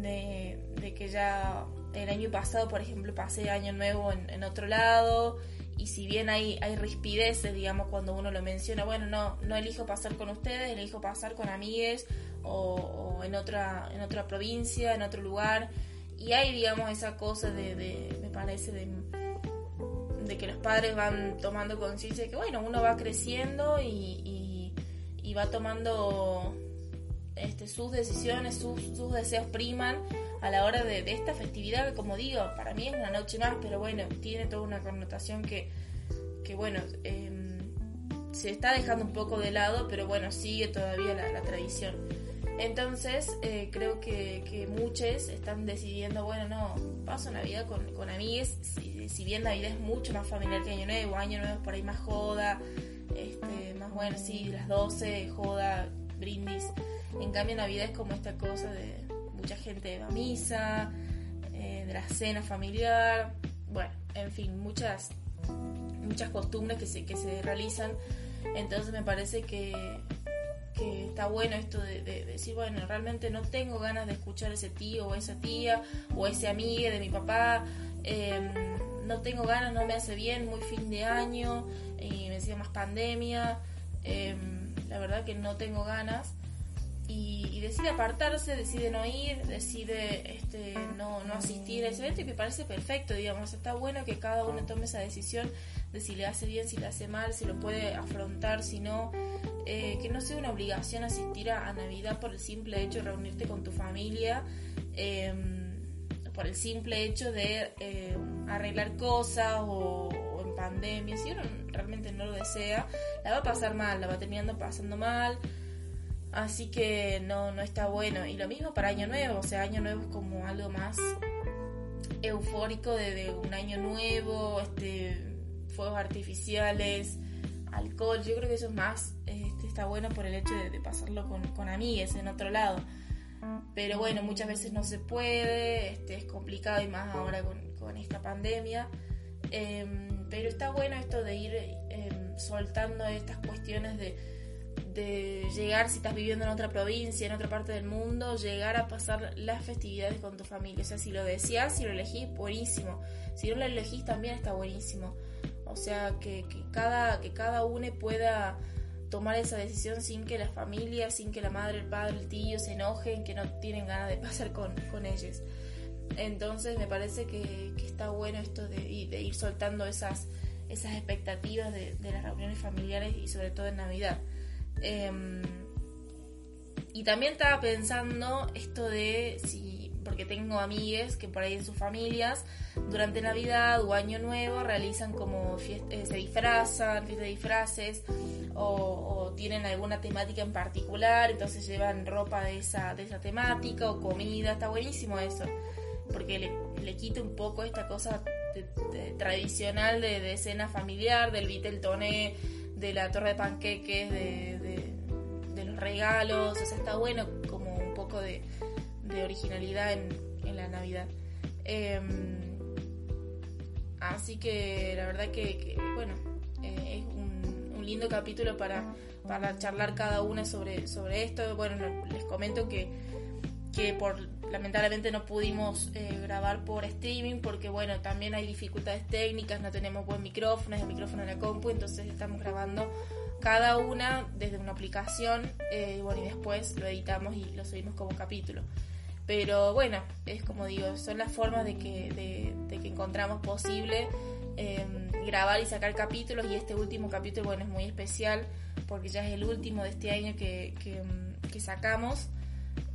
de, 0.00 0.58
de 0.80 0.94
que 0.94 1.08
ya 1.08 1.66
el 1.94 2.08
año 2.08 2.30
pasado, 2.30 2.68
por 2.68 2.80
ejemplo, 2.80 3.14
pasé 3.14 3.50
año 3.50 3.72
nuevo 3.72 4.12
en, 4.12 4.44
otro 4.44 4.66
lado 4.66 5.38
y 5.76 5.86
si 5.86 6.06
bien 6.06 6.30
hay, 6.30 6.58
hay 6.62 6.76
rispideces, 6.76 7.54
digamos, 7.54 7.88
cuando 7.88 8.14
uno 8.14 8.30
lo 8.30 8.42
menciona, 8.42 8.84
bueno, 8.84 9.06
no, 9.06 9.36
no 9.42 9.56
elijo 9.56 9.86
pasar 9.86 10.16
con 10.16 10.28
ustedes, 10.28 10.70
elijo 10.70 11.00
pasar 11.00 11.34
con 11.34 11.48
amigues 11.48 12.06
o, 12.42 13.20
en, 13.24 13.34
otra, 13.34 13.90
en 13.94 14.00
otra 14.00 14.26
provincia, 14.26 14.94
en 14.94 15.02
otro 15.02 15.22
lugar. 15.22 15.70
Y 16.18 16.32
hay, 16.32 16.52
digamos, 16.52 16.90
esa 16.90 17.16
cosa 17.16 17.50
de, 17.50 18.16
me 18.20 18.28
parece, 18.28 18.70
de, 18.70 18.86
de, 20.24 20.38
que 20.38 20.46
los 20.46 20.56
padres 20.58 20.94
van 20.94 21.38
tomando 21.38 21.78
conciencia 21.78 22.24
de 22.24 22.30
que, 22.30 22.36
bueno, 22.36 22.62
uno 22.64 22.80
va 22.80 22.96
creciendo 22.96 23.80
y, 23.80 24.72
y, 25.22 25.34
va 25.34 25.46
tomando 25.46 26.54
este, 27.36 27.66
sus 27.68 27.90
decisiones, 27.92 28.56
sus, 28.56 28.80
sus 28.96 29.12
deseos 29.12 29.46
priman 29.46 29.96
a 30.40 30.50
la 30.50 30.64
hora 30.64 30.82
de, 30.84 31.10
esta 31.12 31.34
festividad, 31.34 31.88
que 31.88 31.94
como 31.94 32.16
digo, 32.16 32.40
para 32.56 32.74
mí 32.74 32.88
es 32.88 32.94
una 32.94 33.10
noche 33.10 33.38
más, 33.38 33.54
pero 33.62 33.78
bueno, 33.78 34.04
tiene 34.20 34.46
toda 34.46 34.62
una 34.62 34.80
connotación 34.80 35.42
que, 35.42 35.70
que 36.44 36.54
bueno, 36.54 36.80
em, 37.04 37.58
se 38.32 38.50
está 38.50 38.74
dejando 38.74 39.04
un 39.04 39.12
poco 39.12 39.38
de 39.38 39.50
lado, 39.50 39.88
pero 39.88 40.06
bueno, 40.06 40.32
sigue 40.32 40.68
todavía 40.68 41.14
la, 41.14 41.42
tradición. 41.42 41.94
Entonces, 42.58 43.30
eh, 43.42 43.70
creo 43.72 44.00
que, 44.00 44.44
que, 44.48 44.66
muchos 44.66 45.28
están 45.28 45.64
decidiendo, 45.64 46.24
bueno, 46.24 46.48
no, 46.48 46.74
paso 47.06 47.30
Navidad 47.30 47.66
con, 47.66 47.92
con 47.94 48.10
amigues, 48.10 48.58
si, 48.62 49.08
si, 49.08 49.24
bien 49.24 49.44
Navidad 49.44 49.70
es 49.70 49.80
mucho 49.80 50.12
más 50.12 50.26
familiar 50.26 50.62
que 50.62 50.70
Año 50.70 50.86
Nuevo, 50.86 51.16
Año 51.16 51.38
Nuevo 51.38 51.54
es 51.54 51.60
por 51.60 51.74
ahí 51.74 51.82
más 51.82 51.98
joda, 51.98 52.60
este, 53.16 53.74
más 53.74 53.92
bueno, 53.92 54.18
sí, 54.18 54.44
las 54.44 54.68
12, 54.68 55.30
joda, 55.30 55.88
brindis. 56.22 56.68
En 57.20 57.32
cambio, 57.32 57.56
Navidad 57.56 57.86
es 57.86 57.96
como 57.96 58.14
esta 58.14 58.32
cosa 58.34 58.70
de, 58.72 59.04
mucha 59.34 59.56
gente 59.56 59.98
va 59.98 60.06
a 60.06 60.10
misa, 60.10 60.92
eh, 61.52 61.84
de 61.86 61.92
la 61.92 62.08
cena 62.08 62.42
familiar, 62.42 63.34
bueno, 63.70 63.90
en 64.14 64.30
fin, 64.30 64.58
muchas, 64.58 65.10
muchas 66.00 66.30
costumbres 66.30 66.78
que 66.78 66.86
se, 66.86 67.04
que 67.04 67.16
se 67.16 67.42
realizan. 67.42 67.92
Entonces 68.54 68.92
me 68.92 69.02
parece 69.02 69.42
que, 69.42 70.00
que 70.74 71.06
está 71.06 71.26
bueno 71.26 71.56
esto 71.56 71.80
de, 71.80 72.02
decir, 72.02 72.54
bueno, 72.54 72.84
realmente 72.86 73.30
no 73.30 73.42
tengo 73.42 73.78
ganas 73.78 74.06
de 74.06 74.12
escuchar 74.12 74.50
a 74.50 74.54
ese 74.54 74.70
tío 74.70 75.08
o 75.08 75.14
esa 75.14 75.34
tía 75.36 75.82
o 76.16 76.26
ese 76.26 76.48
amigo 76.48 76.90
de 76.90 77.00
mi 77.00 77.08
papá. 77.08 77.64
Em, 78.04 78.52
no 79.06 79.20
tengo 79.20 79.44
ganas, 79.44 79.72
no 79.72 79.84
me 79.86 79.94
hace 79.94 80.14
bien, 80.14 80.46
muy 80.46 80.60
fin 80.60 80.88
de 80.90 81.04
año, 81.04 81.66
y 82.00 82.28
me 82.28 82.34
decía 82.34 82.56
más 82.56 82.68
pandemia. 82.68 83.58
Em, 84.04 84.61
la 84.92 84.98
verdad 84.98 85.24
que 85.24 85.34
no 85.34 85.56
tengo 85.56 85.84
ganas. 85.84 86.34
Y, 87.08 87.60
decide 87.60 87.90
apartarse, 87.90 88.56
decide 88.56 88.90
no 88.90 89.04
ir, 89.04 89.42
decide 89.46 90.36
este, 90.36 90.74
no, 90.96 91.22
no 91.24 91.34
asistir 91.34 91.84
a 91.84 91.88
ese 91.88 92.02
evento 92.02 92.22
y 92.22 92.24
me 92.24 92.34
parece 92.34 92.64
perfecto, 92.64 93.14
digamos, 93.14 93.52
está 93.52 93.74
bueno 93.74 94.04
que 94.04 94.18
cada 94.18 94.44
uno 94.44 94.64
tome 94.64 94.84
esa 94.84 94.98
decisión 94.98 95.50
de 95.92 96.00
si 96.00 96.16
le 96.16 96.26
hace 96.26 96.46
bien, 96.46 96.68
si 96.68 96.76
le 96.76 96.86
hace 96.86 97.08
mal, 97.08 97.34
si 97.34 97.44
lo 97.44 97.58
puede 97.60 97.94
afrontar, 97.94 98.62
si 98.62 98.80
no, 98.80 99.12
eh, 99.66 99.98
que 100.00 100.08
no 100.08 100.20
sea 100.20 100.38
una 100.38 100.50
obligación 100.50 101.04
asistir 101.04 101.50
a, 101.50 101.72
Navidad 101.72 102.18
por 102.18 102.32
el 102.32 102.40
simple 102.40 102.82
hecho 102.82 102.98
de 102.98 103.04
reunirte 103.04 103.46
con 103.46 103.62
tu 103.62 103.72
familia, 103.72 104.42
em, 104.94 105.82
por 106.34 106.46
el 106.46 106.54
simple 106.54 107.04
hecho 107.04 107.30
de 107.30 107.72
eh, 107.78 108.16
arreglar 108.48 108.96
cosas 108.96 109.60
o, 109.60 110.08
pandemia, 110.62 111.16
si 111.16 111.32
uno 111.32 111.42
realmente 111.68 112.12
no 112.12 112.26
lo 112.26 112.32
desea, 112.32 112.86
la 113.24 113.32
va 113.32 113.36
a 113.38 113.42
pasar 113.42 113.74
mal, 113.74 114.00
la 114.00 114.06
va 114.06 114.18
terminando 114.18 114.56
pasando 114.56 114.96
mal. 114.96 115.38
Así 116.30 116.70
que 116.70 117.20
no, 117.20 117.52
no 117.52 117.62
está 117.62 117.88
bueno. 117.88 118.24
Y 118.26 118.36
lo 118.36 118.48
mismo 118.48 118.72
para 118.72 118.88
Año 118.88 119.06
Nuevo, 119.06 119.40
o 119.40 119.42
sea, 119.42 119.62
Año 119.62 119.80
Nuevo 119.80 120.02
es 120.02 120.06
como 120.06 120.46
algo 120.46 120.70
más 120.70 120.98
eufórico 122.22 122.94
de, 122.94 123.30
un 123.30 123.52
año 123.52 123.78
nuevo, 123.78 124.60
este, 124.60 125.20
fuegos 125.74 125.98
artificiales, 125.98 127.18
alcohol. 127.72 128.22
Yo 128.22 128.36
creo 128.36 128.48
que 128.48 128.54
eso 128.54 128.66
es 128.66 128.74
más, 128.74 129.14
este, 129.26 129.66
está 129.66 129.86
bueno 129.86 130.08
por 130.10 130.26
el 130.26 130.34
hecho 130.34 130.54
de, 130.54 130.80
pasarlo 130.80 131.28
con, 131.28 131.42
con 131.48 131.68
amigues 131.68 132.14
en 132.14 132.28
otro 132.28 132.50
lado. 132.50 132.78
Pero 133.74 133.98
bueno, 133.98 134.22
muchas 134.22 134.46
veces 134.46 134.72
no 134.72 134.84
se 134.84 135.00
puede, 135.00 135.90
este, 135.90 136.14
es 136.14 136.24
complicado 136.24 136.80
y 136.82 136.88
más 136.88 137.12
ahora 137.14 137.42
con, 137.42 137.96
esta 137.96 138.22
pandemia. 138.22 138.88
Em, 139.50 140.11
pero 140.32 140.48
está 140.48 140.70
bueno 140.70 140.96
esto 140.96 141.22
de 141.22 141.36
ir 141.36 141.54
em, 141.90 142.38
soltando 142.38 143.04
estas 143.04 143.36
cuestiones 143.46 143.98
de 143.98 144.16
de 144.94 145.48
llegar, 145.54 145.88
si 145.88 145.98
estás 145.98 146.14
viviendo 146.14 146.44
en 146.44 146.50
otra 146.50 146.68
provincia, 146.68 147.26
en 147.26 147.32
otra 147.32 147.48
parte 147.48 147.72
del 147.72 147.84
mundo, 147.84 148.36
llegar 148.36 148.76
a 148.76 148.88
pasar 148.88 149.32
las 149.36 149.64
festividades 149.64 150.18
con 150.20 150.36
tu 150.36 150.44
familia. 150.44 150.82
O 150.82 150.86
sea, 150.86 150.98
si 150.98 151.10
lo 151.10 151.24
deseas, 151.24 151.76
si 151.76 151.84
lo 151.84 151.90
elegís, 151.90 152.28
buenísimo. 152.34 153.00
Si 153.34 153.48
no 153.48 153.56
lo 153.56 153.64
elegís, 153.64 154.04
también 154.04 154.34
está 154.34 154.52
buenísimo. 154.52 155.14
O 155.64 155.76
sea, 155.76 156.16
que, 156.20 156.44
cada, 156.72 157.20
que 157.20 157.32
cada 157.32 157.64
uno 157.64 157.86
pueda, 157.98 158.58
tomar 159.12 159.36
esa 159.36 159.58
decisión 159.58 160.00
sin 160.00 160.24
que 160.24 160.38
la 160.38 160.48
familia, 160.48 161.10
sin 161.10 161.32
que 161.32 161.42
la 161.42 161.50
madre, 161.50 161.80
el 161.80 161.86
padre, 161.86 162.18
el 162.18 162.28
tío 162.28 162.58
se 162.58 162.72
enojen, 162.72 163.24
que 163.24 163.34
no 163.34 163.46
tienen 163.60 163.86
ganas 163.86 164.08
de 164.08 164.16
pasar 164.26 164.52
con, 164.52 164.74
con 164.90 165.04
ellos. 165.04 165.42
Entonces 166.16 166.78
me 166.78 166.86
parece 166.86 167.26
que, 167.26 167.72
está 167.78 168.10
bueno 168.10 168.38
esto 168.38 168.66
de, 168.68 168.80
ir 168.80 169.34
soltando 169.34 169.86
esas, 169.86 170.26
expectativas 170.68 171.72
de, 171.72 171.96
las 172.02 172.22
reuniones 172.22 172.58
familiares 172.58 173.14
y 173.16 173.28
sobre 173.28 173.50
todo 173.50 173.66
en 173.66 173.76
Navidad. 173.76 174.18
Em, 174.80 175.42
y 176.94 177.04
también 177.04 177.32
estaba 177.32 177.60
pensando 177.60 178.50
esto 178.54 178.88
de 178.88 179.40
si, 179.44 179.92
porque 180.04 180.24
tengo 180.24 180.58
amigues 180.58 181.16
que 181.16 181.28
por 181.28 181.42
ahí 181.42 181.54
en 181.54 181.64
sus 181.64 181.76
familias, 181.76 182.44
durante 182.90 183.22
Navidad 183.22 183.82
o 183.84 183.94
Año 183.94 184.18
Nuevo 184.18 184.62
realizan 184.62 185.12
como 185.12 185.56
eh, 185.58 186.04
se 186.06 186.16
disfrazan, 186.16 187.06
fiestas 187.06 187.24
de 187.24 187.30
disfraces, 187.30 188.02
o, 188.54 189.32
tienen 189.36 189.64
alguna 189.64 190.00
temática 190.00 190.42
en 190.42 190.52
particular, 190.52 191.30
entonces 191.30 191.66
llevan 191.66 192.04
ropa 192.04 192.42
de 192.42 192.58
esa, 192.58 192.94
de 192.94 193.04
esa 193.04 193.20
temática 193.20 193.90
o 193.90 193.98
comida, 194.00 194.52
está 194.52 194.68
buenísimo 194.68 195.18
eso, 195.18 195.44
porque 196.12 196.38
le, 196.38 196.52
le 196.82 196.96
quita 196.96 197.20
un 197.20 197.36
poco 197.36 197.62
esta 197.62 197.86
cosa 197.88 198.22
tradicional 199.18 200.00
de, 200.00 200.32
escena 200.32 200.68
familiar, 200.68 201.32
del 201.32 201.46
Viteltoné, 201.46 202.34
de 202.76 202.94
la 202.94 203.10
torre 203.10 203.30
de 203.30 203.34
panqueques, 203.34 204.10
de 204.10 204.92
regalos, 205.82 206.52
o 206.62 206.64
sea, 206.64 206.78
está 206.78 206.96
bueno 206.96 207.26
como 207.48 207.74
un 207.74 207.92
poco 207.94 208.20
de, 208.20 208.42
originalidad 209.24 209.92
en, 209.92 210.56
la 210.56 210.68
Navidad. 210.68 211.06
Em, 211.64 212.38
así 214.00 214.36
que 214.36 214.94
la 214.96 215.06
verdad 215.06 215.30
que, 215.30 215.76
bueno, 215.94 216.14
eh, 216.62 216.98
es 216.98 217.04
un, 217.04 217.84
lindo 217.84 218.08
capítulo 218.08 218.56
para, 218.56 218.94
para 219.26 219.58
charlar 219.58 219.94
cada 219.96 220.22
una 220.22 220.44
sobre, 220.44 220.86
sobre 220.86 221.24
esto. 221.24 221.56
Bueno, 221.56 221.76
les 222.12 222.24
comento 222.24 222.68
que, 222.68 222.88
que 223.74 223.92
por 223.92 224.28
lamentablemente 224.52 225.10
no 225.10 225.24
pudimos 225.24 225.90
eh, 225.94 226.16
grabar 226.22 226.64
por 226.64 226.84
streaming 226.84 227.40
porque 227.40 227.68
bueno 227.68 228.00
también 228.00 228.34
hay 228.34 228.46
dificultades 228.46 229.04
técnicas 229.08 229.60
no 229.60 229.70
tenemos 229.70 230.06
buen 230.06 230.22
micrófono 230.22 230.76
es 230.76 230.82
el 230.82 230.88
micrófono 230.88 231.24
de 231.24 231.34
la 231.34 231.40
compu 231.40 231.70
entonces 231.70 232.06
estamos 232.06 232.38
grabando 232.38 232.88
cada 233.42 233.76
una 233.76 234.24
desde 234.38 234.56
una 234.56 234.72
aplicación 234.72 235.50
eh, 235.72 236.00
y 236.16 236.20
después 236.20 236.78
lo 236.78 236.86
editamos 236.86 237.36
y 237.36 237.44
lo 237.56 237.64
subimos 237.64 237.94
como 237.94 238.16
capítulo. 238.16 238.62
Pero 239.26 239.74
bueno, 239.74 239.98
es 240.26 240.42
como 240.44 240.66
digo, 240.66 240.96
son 240.96 241.18
las 241.18 241.32
formas 241.32 241.64
de 241.64 241.76
que, 241.76 242.54
de, 242.68 242.78
que 242.78 242.88
encontramos 242.88 243.40
posible 243.40 244.08
em, 244.56 245.10
grabar 245.26 245.60
y 245.60 245.66
sacar 245.66 245.94
capítulos 245.94 246.46
y 246.46 246.54
este 246.54 246.74
último 246.74 247.10
capítulo 247.10 247.46
bueno 247.46 247.64
es 247.64 247.68
muy 247.68 247.84
especial 247.84 248.46
porque 248.88 249.08
ya 249.08 249.26
es 249.26 249.32
el 249.32 249.44
último 249.44 249.82
de 249.84 249.90
este 249.90 250.10
año 250.10 250.34
que, 250.36 250.74
que, 251.50 251.60
sacamos 251.60 252.28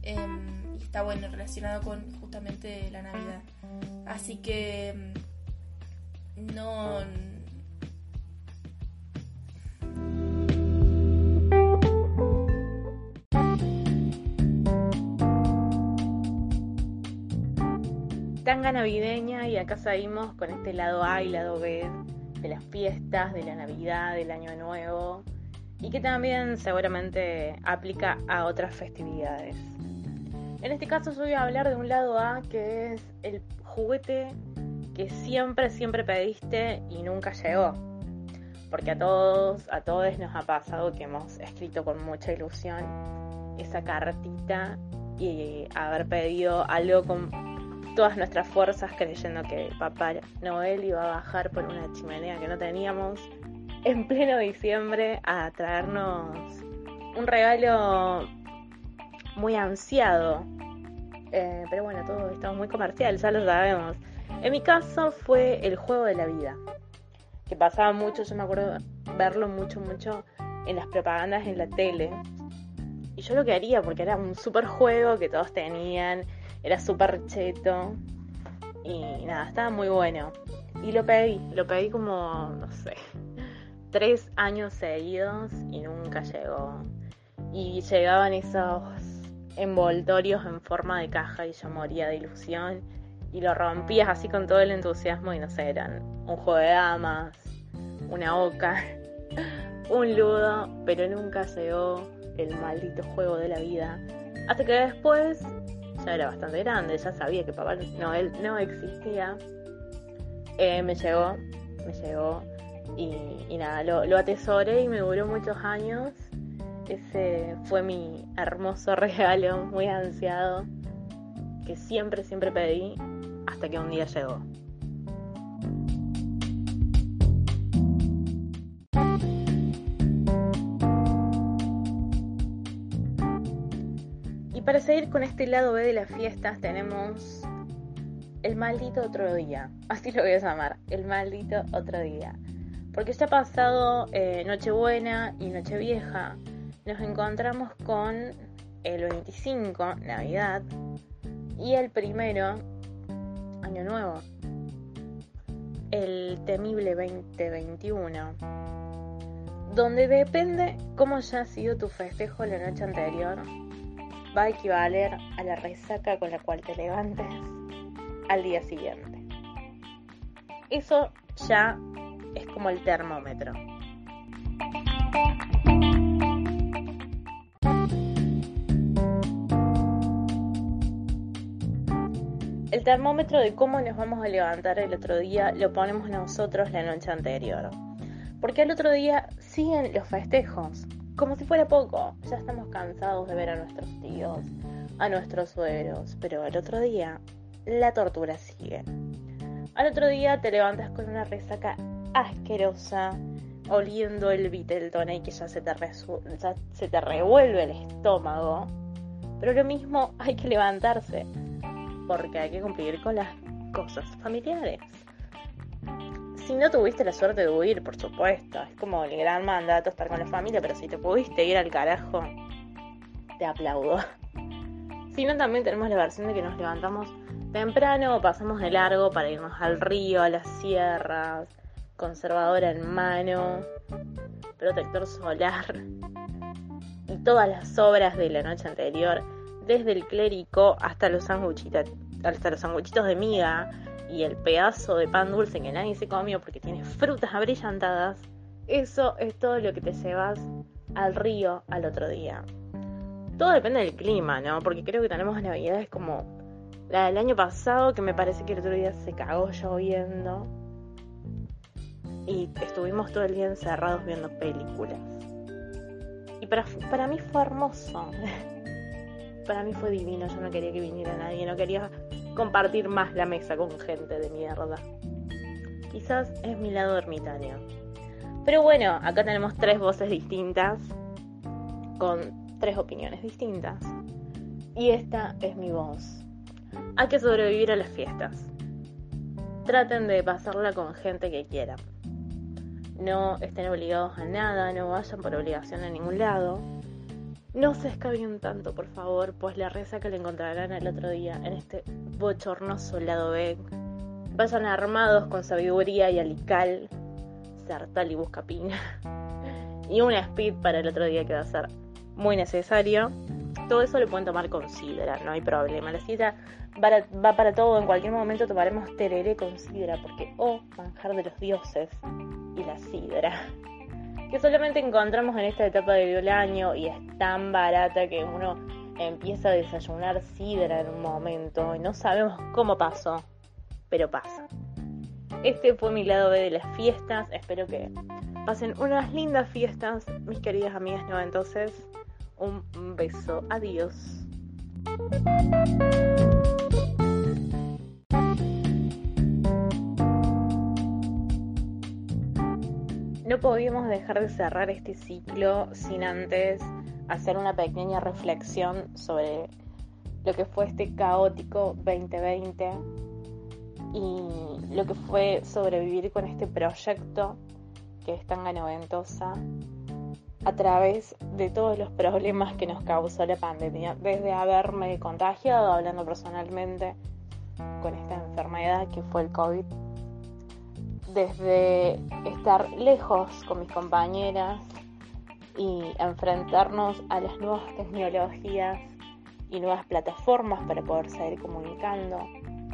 em, 0.02 0.67
y 0.80 0.84
está 0.84 1.02
bueno 1.02 1.28
relacionado 1.30 1.82
con 1.82 2.12
justamente 2.20 2.90
la 2.92 3.02
Navidad. 3.02 3.42
Así 4.06 4.38
que 4.38 5.14
no 6.36 7.00
tanga 18.44 18.72
navideña 18.72 19.48
y 19.50 19.58
acá 19.58 19.78
salimos 19.78 20.34
con 20.36 20.50
este 20.52 20.72
lado 20.72 21.04
A 21.04 21.22
y 21.22 21.28
lado 21.28 21.60
B 21.60 21.86
de 22.40 22.48
las 22.48 22.64
fiestas, 22.66 23.34
de 23.34 23.44
la 23.44 23.56
Navidad, 23.56 24.16
del 24.16 24.32
Año 24.32 24.56
Nuevo 24.56 25.24
y 25.82 25.90
que 25.90 26.00
también 26.00 26.58
seguramente 26.58 27.56
aplica 27.64 28.20
a 28.28 28.46
otras 28.46 28.74
festividades. 28.74 29.56
En 30.62 30.72
este 30.72 30.88
caso 30.88 31.12
yo 31.12 31.20
voy 31.22 31.34
a 31.34 31.44
hablar 31.44 31.70
de 31.70 31.76
un 31.76 31.88
lado 31.88 32.18
A 32.18 32.42
que 32.50 32.94
es 32.94 33.02
el 33.24 33.42
juguete 33.64 34.30
que 34.96 35.10
siempre, 35.10 35.70
siempre 35.70 36.04
pediste 36.04 36.82
y 36.90 37.04
nunca 37.04 37.32
llegó. 37.32 37.74
Porque 38.72 38.92
a 38.92 38.98
todos, 38.98 39.68
a 39.72 39.82
todos 39.82 40.18
nos 40.18 40.36
ha 40.36 40.42
pasado 40.42 40.92
que 40.92 41.04
hemos 41.04 41.40
escrito 41.40 41.86
con 41.86 42.04
mucha 42.04 42.34
ilusión 42.34 43.56
esa 43.60 43.84
cartita 43.84 44.78
y 45.20 45.68
haber 45.76 46.08
pedido 46.08 46.70
algo 46.70 47.04
con 47.04 47.30
todas 47.96 48.18
nuestras 48.18 48.48
fuerzas 48.48 48.92
creyendo 48.98 49.44
que 49.44 49.70
Papá 49.80 50.16
Noel 50.42 50.84
iba 50.84 51.04
a 51.04 51.16
bajar 51.16 51.50
por 51.52 51.64
una 51.66 51.92
chimenea 51.94 52.40
que 52.40 52.48
no 52.48 52.58
teníamos 52.58 53.20
en 53.84 54.08
pleno 54.08 54.38
diciembre 54.38 55.20
a 55.24 55.50
traernos 55.52 56.62
un 57.16 57.26
regalo 57.26 58.28
muy 59.38 59.56
ansiado. 59.56 60.44
Eh, 61.32 61.66
pero 61.70 61.84
bueno, 61.84 62.04
todo 62.06 62.30
estamos 62.30 62.58
muy 62.58 62.68
comercial, 62.68 63.18
ya 63.18 63.32
lo 63.32 63.46
sabemos. 63.46 63.96
En 64.42 64.52
mi 64.52 64.62
caso 64.62 65.12
fue 65.12 65.66
el 65.66 65.76
juego 65.76 66.04
de 66.04 66.16
la 66.16 66.26
vida, 66.26 66.56
que 67.48 67.56
pasaba 67.56 67.94
mucho, 67.94 68.24
yo 68.24 68.36
me 68.36 68.44
acuerdo 68.44 68.78
verlo 69.18 69.48
mucho, 69.48 69.80
mucho 69.80 70.24
en 70.66 70.76
las 70.76 70.88
propagandas 70.88 71.48
en 71.48 71.58
la 71.58 71.68
tele. 71.68 72.12
Y 73.16 73.22
yo 73.22 73.36
lo 73.36 73.46
quería 73.46 73.82
porque 73.82 74.04
era 74.04 74.16
un 74.16 74.36
super 74.36 74.66
juego 74.66 75.18
que 75.18 75.28
todos 75.28 75.52
tenían 75.54 76.26
era 76.64 76.80
súper 76.80 77.26
cheto. 77.28 77.96
Y 78.84 79.26
nada, 79.26 79.50
estaba 79.50 79.70
muy 79.70 79.90
bueno. 79.90 80.32
Y 80.84 80.92
lo 80.92 81.06
pedí, 81.06 81.40
lo 81.54 81.66
pedí 81.66 81.90
como, 81.90 82.50
no 82.60 82.72
sé, 82.72 82.94
tres 83.92 84.30
años 84.36 84.74
seguidos 84.74 85.52
y 85.72 85.82
nunca 85.82 86.22
llegó. 86.22 86.84
Y 87.54 87.82
llegaban 87.82 88.34
esos 88.34 88.84
envoltorios 89.58 90.46
en 90.46 90.62
forma 90.62 91.02
de 91.02 91.10
caja 91.10 91.46
y 91.48 91.54
yo 91.54 91.70
moría 91.70 92.08
de 92.08 92.18
ilusión. 92.18 92.82
Y 93.34 93.42
lo 93.42 93.54
rompías 93.54 94.08
así 94.08 94.30
con 94.30 94.48
todo 94.48 94.60
el 94.60 94.72
entusiasmo 94.72 95.34
y 95.34 95.40
no 95.40 95.50
sé, 95.50 95.70
eran 95.70 96.02
un 96.28 96.38
juego 96.38 96.56
de 96.56 96.70
damas, 96.70 97.36
una 98.10 98.38
oca, 98.38 98.82
un 99.90 100.16
ludo, 100.16 100.70
pero 100.86 101.08
nunca 101.10 101.44
llegó 101.44 102.08
el 102.38 102.56
maldito 102.58 103.04
juego 103.16 103.38
de 103.38 103.50
la 103.50 103.60
vida. 103.60 104.00
Hasta 104.48 104.64
que 104.64 104.74
después 104.74 105.44
era 106.06 106.28
bastante 106.28 106.60
grande, 106.60 106.98
ya 106.98 107.12
sabía 107.12 107.44
que 107.44 107.52
Papá 107.52 107.76
Noel 107.76 108.32
no 108.42 108.58
existía. 108.58 109.38
Eh, 110.58 110.82
me 110.82 110.96
llegó, 110.96 111.36
me 111.86 111.94
llegó 111.94 112.44
y, 112.96 113.58
nada, 113.58 113.84
lo, 113.84 114.06
lo, 114.06 114.18
atesoré 114.18 114.82
y 114.82 114.88
me 114.88 115.00
duró 115.00 115.28
muchos 115.28 115.58
años. 115.58 116.14
Ese 116.90 117.56
fue 117.66 117.84
mi 117.84 118.26
hermoso 118.38 118.96
regalo, 118.98 119.66
muy 119.66 119.88
ansiado, 119.88 120.66
que 121.66 121.76
siempre, 121.76 122.24
siempre 122.24 122.52
pedí 122.52 122.96
hasta 123.48 123.70
que 123.70 123.80
un 123.80 123.90
día 123.90 124.06
llegó. 124.06 124.42
para 134.68 134.82
seguir 134.82 135.10
con 135.10 135.24
este 135.24 135.48
lado 135.48 135.72
B 135.72 135.82
de 135.82 135.94
las 135.94 136.10
fiestas 136.10 136.60
tenemos 136.60 137.42
el 138.44 138.58
maldito 138.58 139.00
otro 139.00 139.34
día. 139.34 139.72
Así 139.88 140.12
lo 140.12 140.24
voy 140.24 140.34
a 140.34 140.40
llamar, 140.40 140.76
el 140.90 141.06
maldito 141.06 141.64
otro 141.72 142.02
día. 142.02 142.38
Porque 142.94 143.14
ya 143.14 143.28
ha 143.28 143.30
pasado 143.30 144.08
eh, 144.12 144.44
Nochebuena 144.46 145.34
y 145.40 145.52
Nochevieja. 145.52 146.36
Nos 146.88 147.02
encontramos 147.02 147.74
con 147.86 148.32
el 148.86 149.04
25, 149.10 149.96
Navidad, 149.96 150.62
y 151.60 151.74
el 151.74 151.90
primero, 151.90 152.56
Año 153.62 153.84
Nuevo. 153.84 154.22
El 155.92 156.40
temible 156.46 156.96
2021 156.96 158.36
donde 159.76 160.08
depende 160.08 160.78
cómo 160.96 161.18
haya 161.18 161.46
sido 161.46 161.78
tu 161.78 161.90
festejo 161.90 162.46
la 162.46 162.70
noche 162.70 162.86
anterior, 162.86 163.38
va 164.36 164.44
a 164.44 164.50
equivaler 164.50 165.12
a 165.38 165.44
la 165.44 165.58
resaca 165.58 166.18
con 166.18 166.32
la 166.32 166.40
cual 166.40 166.62
te 166.62 166.74
levantes 166.74 167.28
al 168.30 168.44
día 168.44 168.64
siguiente. 168.64 169.22
Eso 170.70 171.12
ya 171.48 171.78
es 172.34 172.48
como 172.48 172.70
el 172.70 172.82
termómetro. 172.86 173.52
Termómetro 182.88 183.42
de 183.42 183.54
cómo 183.54 183.82
nos 183.82 183.98
vamos 183.98 184.24
a 184.24 184.30
levantar 184.30 184.80
el 184.80 184.94
otro 184.94 185.18
día 185.18 185.52
lo 185.52 185.74
ponemos 185.74 186.10
nosotros 186.10 186.72
la 186.72 186.84
noche 186.84 187.12
anterior. 187.12 187.70
Porque 188.40 188.62
el 188.62 188.72
otro 188.72 188.90
día 188.92 189.28
siguen 189.40 189.94
los 189.94 190.08
festejos 190.08 190.86
como 191.18 191.36
si 191.36 191.44
fuera 191.44 191.68
poco. 191.68 192.16
Ya 192.30 192.38
estamos 192.38 192.70
cansados 192.70 193.28
de 193.28 193.36
ver 193.36 193.50
a 193.50 193.56
nuestros 193.58 193.90
tíos, 194.00 194.40
a 195.00 195.10
nuestros 195.10 195.50
suegros, 195.50 196.16
pero 196.22 196.44
al 196.44 196.56
otro 196.56 196.80
día 196.80 197.20
la 197.66 197.92
tortura 197.92 198.38
sigue. 198.38 198.86
Al 199.76 199.88
otro 199.88 200.08
día 200.08 200.40
te 200.40 200.50
levantas 200.50 200.90
con 200.92 201.10
una 201.10 201.26
resaca 201.26 201.76
asquerosa, 202.14 203.18
oliendo 203.68 204.32
el 204.32 204.50
Vitelton 204.50 205.10
y 205.10 205.20
que 205.24 205.32
ya 205.32 205.50
se 205.50 205.60
te 205.60 207.02
revuelve 207.02 207.64
el 207.64 207.72
estómago. 207.72 208.66
Pero 209.42 209.52
lo 209.52 209.66
mismo 209.66 210.14
hay 210.20 210.38
que 210.38 210.48
levantarse, 210.48 211.26
porque 212.08 212.40
hay 212.40 212.52
que 212.52 212.62
cumplir 212.62 213.02
con 213.02 213.16
las 213.16 213.28
cosas 213.74 214.06
familiares. 214.24 214.80
Si 216.48 216.54
no 216.54 216.72
tuviste 216.72 217.04
la 217.04 217.12
suerte 217.12 217.42
de 217.42 217.50
huir, 217.50 217.84
por 217.84 217.98
supuesto, 217.98 218.62
es 218.62 218.80
como 218.80 219.04
el 219.04 219.18
gran 219.18 219.44
mandato 219.44 219.90
estar 219.90 220.08
con 220.08 220.20
la 220.20 220.28
familia, 220.28 220.62
pero 220.62 220.76
si 220.76 220.88
te 220.88 220.98
pudiste 220.98 221.44
ir 221.44 221.58
al 221.58 221.70
carajo, 221.70 222.24
te 223.38 223.46
aplaudo. 223.46 223.98
Si 225.14 225.26
no, 225.26 225.36
también 225.36 225.64
tenemos 225.64 225.90
la 225.90 225.96
versión 225.96 226.28
de 226.28 226.36
que 226.36 226.42
nos 226.42 226.58
levantamos 226.58 227.10
temprano 227.52 228.16
o 228.16 228.22
pasamos 228.22 228.62
de 228.62 228.72
largo 228.72 229.12
para 229.12 229.30
irnos 229.30 229.54
al 229.60 229.82
río, 229.82 230.22
a 230.22 230.30
las 230.30 230.48
sierras, 230.62 231.48
conservadora 231.96 232.72
en 232.72 232.88
mano, 232.94 233.62
protector 234.58 235.08
solar 235.08 235.84
y 237.08 237.18
todas 237.24 237.50
las 237.50 237.78
obras 237.80 238.16
de 238.16 238.30
la 238.30 238.44
noche 238.44 238.68
anterior, 238.68 239.24
desde 239.68 239.92
el 239.92 240.06
clérico 240.08 240.78
hasta 240.82 241.10
los 241.10 241.30
hasta 241.30 242.50
los 242.50 242.60
sanguchitos 242.60 243.06
de 243.06 243.16
miga 243.16 243.70
y 244.10 244.24
el 244.24 244.36
pedazo 244.38 244.96
de 244.96 245.08
pan 245.08 245.32
dulce 245.32 245.62
que 245.62 245.72
nadie 245.72 245.96
se 245.96 246.08
comió 246.08 246.40
porque 246.40 246.60
tiene 246.60 246.84
frutas 246.84 247.34
abrillantadas. 247.34 248.22
Eso 248.68 249.18
es 249.18 249.38
todo 249.38 249.60
lo 249.60 249.74
que 249.74 249.82
te 249.82 249.94
llevas 249.94 250.40
al 250.96 251.16
río 251.16 251.64
al 251.68 251.86
otro 251.86 252.10
día 252.10 252.44
todo 253.38 253.52
depende 253.52 253.80
del 253.80 253.96
clima, 253.96 254.42
¿no? 254.42 254.62
Porque 254.62 254.84
creo 254.84 255.02
que 255.02 255.10
tenemos 255.10 255.42
navidades 255.42 255.88
como 255.90 256.26
la 256.90 257.08
del 257.08 257.18
año 257.18 257.36
pasado, 257.36 257.94
que 257.94 258.02
me 258.02 258.14
parece 258.14 258.44
que 258.46 258.54
el 258.54 258.60
otro 258.60 258.72
día 258.72 258.92
se 258.94 259.14
cagó 259.14 259.50
lloviendo. 259.52 260.48
Y 262.26 262.50
estuvimos 262.62 263.12
todo 263.12 263.24
el 263.24 263.36
día 263.36 263.46
encerrados 263.46 264.06
viendo 264.06 264.30
películas. 264.40 265.00
Y 266.42 266.48
para, 266.48 266.66
para 266.90 267.08
mí 267.08 267.20
fue 267.20 267.42
hermoso. 267.42 268.12
para 269.48 269.64
mí 269.64 269.74
fue 269.74 269.90
divino. 269.90 270.28
Yo 270.28 270.42
no 270.42 270.52
quería 270.52 270.72
que 270.72 270.82
viniera 270.82 271.16
nadie. 271.18 271.46
No 271.46 271.56
quería 271.56 271.90
compartir 272.36 272.90
más 272.90 273.14
la 273.14 273.26
mesa 273.26 273.58
con 273.58 273.72
gente 273.80 274.20
de 274.20 274.30
mierda. 274.30 274.76
Quizás 275.92 276.30
es 276.44 276.58
mi 276.58 276.70
lado 276.70 276.98
ermitaño. 276.98 277.58
Pero 278.46 278.62
bueno, 278.62 279.00
acá 279.02 279.24
tenemos 279.24 279.56
tres 279.56 279.80
voces 279.80 280.10
distintas. 280.10 280.80
Con 281.98 282.60
tres 282.60 282.78
opiniones 282.78 283.24
distintas. 283.24 283.82
Y 284.76 284.92
esta 284.92 285.36
es 285.42 285.56
mi 285.56 285.72
voz. 285.72 286.24
Hay 286.98 287.08
que 287.08 287.20
sobrevivir 287.20 287.72
a 287.72 287.76
las 287.76 287.90
fiestas. 287.90 288.46
Traten 289.66 290.08
de 290.08 290.24
pasarla 290.24 290.74
con 290.74 290.94
gente 290.94 291.32
que 291.32 291.46
quieran. 291.46 291.80
No 293.00 293.38
estén 293.42 293.68
obligados 293.70 294.18
a 294.18 294.26
nada, 294.26 294.74
no 294.74 294.90
vayan 294.90 295.22
por 295.22 295.36
obligación 295.36 295.84
a 295.84 295.90
ningún 295.90 296.18
lado. 296.18 296.60
No 297.54 297.74
se 297.74 297.88
escabien 297.88 298.40
tanto, 298.40 298.76
por 298.76 298.88
favor, 298.88 299.34
pues 299.34 299.58
la 299.58 299.70
reza 299.70 300.00
que 300.00 300.10
le 300.10 300.18
encontrarán 300.18 300.72
el 300.72 300.88
otro 300.88 301.10
día 301.10 301.36
en 301.44 301.54
este 301.54 301.84
bochornoso 302.18 303.00
lado 303.00 303.32
B. 303.32 303.58
Vayan 304.36 304.66
armados 304.66 305.28
con 305.28 305.44
sabiduría 305.44 306.12
y 306.12 306.20
alical, 306.20 306.90
sartal 307.68 308.12
y 308.12 308.16
buscapina. 308.16 308.80
Y 309.90 310.02
una 310.02 310.20
speed 310.20 310.56
para 310.56 310.80
el 310.80 310.88
otro 310.90 311.06
día 311.06 311.24
que 311.24 311.34
va 311.34 311.40
a 311.40 311.46
ser 311.46 311.70
muy 312.18 312.36
necesario. 312.36 313.10
Todo 313.70 313.82
eso 313.82 313.98
lo 314.02 314.08
pueden 314.10 314.26
tomar 314.26 314.50
con 314.50 314.70
sidra, 314.70 315.18
no 315.24 315.32
hay 315.32 315.40
problema. 315.40 315.94
La 315.94 316.02
sidra 316.02 316.36
va 316.84 317.36
para 317.36 317.54
todo, 317.54 317.80
en 317.80 317.86
cualquier 317.86 318.12
momento 318.12 318.48
tomaremos 318.48 318.96
tereré 318.98 319.38
con 319.38 319.58
sidra, 319.58 319.98
porque 320.02 320.34
oh, 320.36 320.60
manjar 320.76 321.16
de 321.16 321.24
los 321.24 321.40
dioses 321.40 321.90
y 322.58 322.64
la 322.66 322.78
sidra. 322.78 323.48
Que 324.32 324.40
solamente 324.40 324.80
encontramos 324.80 325.36
en 325.36 325.46
esta 325.46 325.66
etapa 325.66 325.94
del 325.94 326.28
año 326.28 326.76
y 326.76 326.88
es 326.88 327.18
tan 327.18 327.52
barata 327.52 328.08
que 328.08 328.24
uno 328.24 328.58
empieza 329.00 329.50
a 329.50 329.52
desayunar 329.54 330.22
sidra 330.22 330.82
en 330.82 330.90
un 330.90 331.02
momento 331.02 331.76
y 331.76 331.80
no 331.80 331.94
sabemos 331.94 332.40
cómo 332.54 332.78
pasó, 332.78 333.24
pero 333.90 334.10
pasa. 334.10 334.48
Este 335.44 335.76
fue 335.76 335.92
mi 335.92 336.04
lado 336.04 336.32
B 336.32 336.40
de 336.40 336.52
las 336.52 336.76
fiestas. 336.76 337.28
Espero 337.32 337.68
que 337.68 337.90
pasen 338.46 338.74
unas 338.80 339.14
lindas 339.14 339.50
fiestas, 339.50 340.06
mis 340.26 340.40
queridas 340.40 340.76
amigas 340.76 341.04
entonces 341.24 341.72
un 342.38 342.64
beso. 342.96 343.44
Adiós. 343.50 344.26
No 353.38 353.42
podíamos 353.42 353.88
dejar 353.88 354.20
de 354.20 354.30
cerrar 354.30 354.72
este 354.72 354.96
ciclo 354.96 355.70
sin 355.72 356.04
antes 356.04 356.60
hacer 357.08 357.38
una 357.38 357.54
pequeña 357.54 358.00
reflexión 358.00 358.98
sobre 358.98 359.48
lo 360.26 360.34
que 360.34 360.44
fue 360.44 360.66
este 360.66 360.96
caótico 360.96 361.76
2020 361.84 362.72
y 363.94 364.74
lo 364.74 364.86
que 364.88 364.96
fue 364.96 365.42
sobrevivir 365.44 366.12
con 366.12 366.26
este 366.26 366.48
proyecto 366.48 367.36
que 368.08 368.16
es 368.16 368.26
tan 368.26 368.44
ganoventosa 368.44 369.34
a 370.44 370.56
través 370.56 371.16
de 371.36 371.52
todos 371.52 371.78
los 371.78 371.92
problemas 371.92 372.56
que 372.56 372.66
nos 372.66 372.82
causó 372.86 373.24
la 373.28 373.36
pandemia, 373.36 373.94
desde 374.02 374.34
haberme 374.34 374.98
contagiado, 374.98 375.74
hablando 375.74 376.04
personalmente 376.06 376.96
con 377.84 377.94
esta 377.94 378.16
enfermedad 378.16 378.88
que 378.88 379.04
fue 379.04 379.22
el 379.22 379.32
COVID, 379.32 379.66
desde 381.18 381.94
estar 382.30 382.70
lejos 382.74 383.44
con 383.46 383.62
mis 383.62 383.72
compañeras 383.72 384.62
y 385.58 385.82
enfrentarnos 385.98 387.02
a 387.10 387.20
las 387.20 387.36
nuevas 387.40 387.64
tecnologías 387.76 388.80
y 389.50 389.60
nuevas 389.60 389.84
plataformas 389.88 390.62
para 390.68 390.84
poder 390.84 391.10
seguir 391.10 391.42
comunicando, 391.42 392.20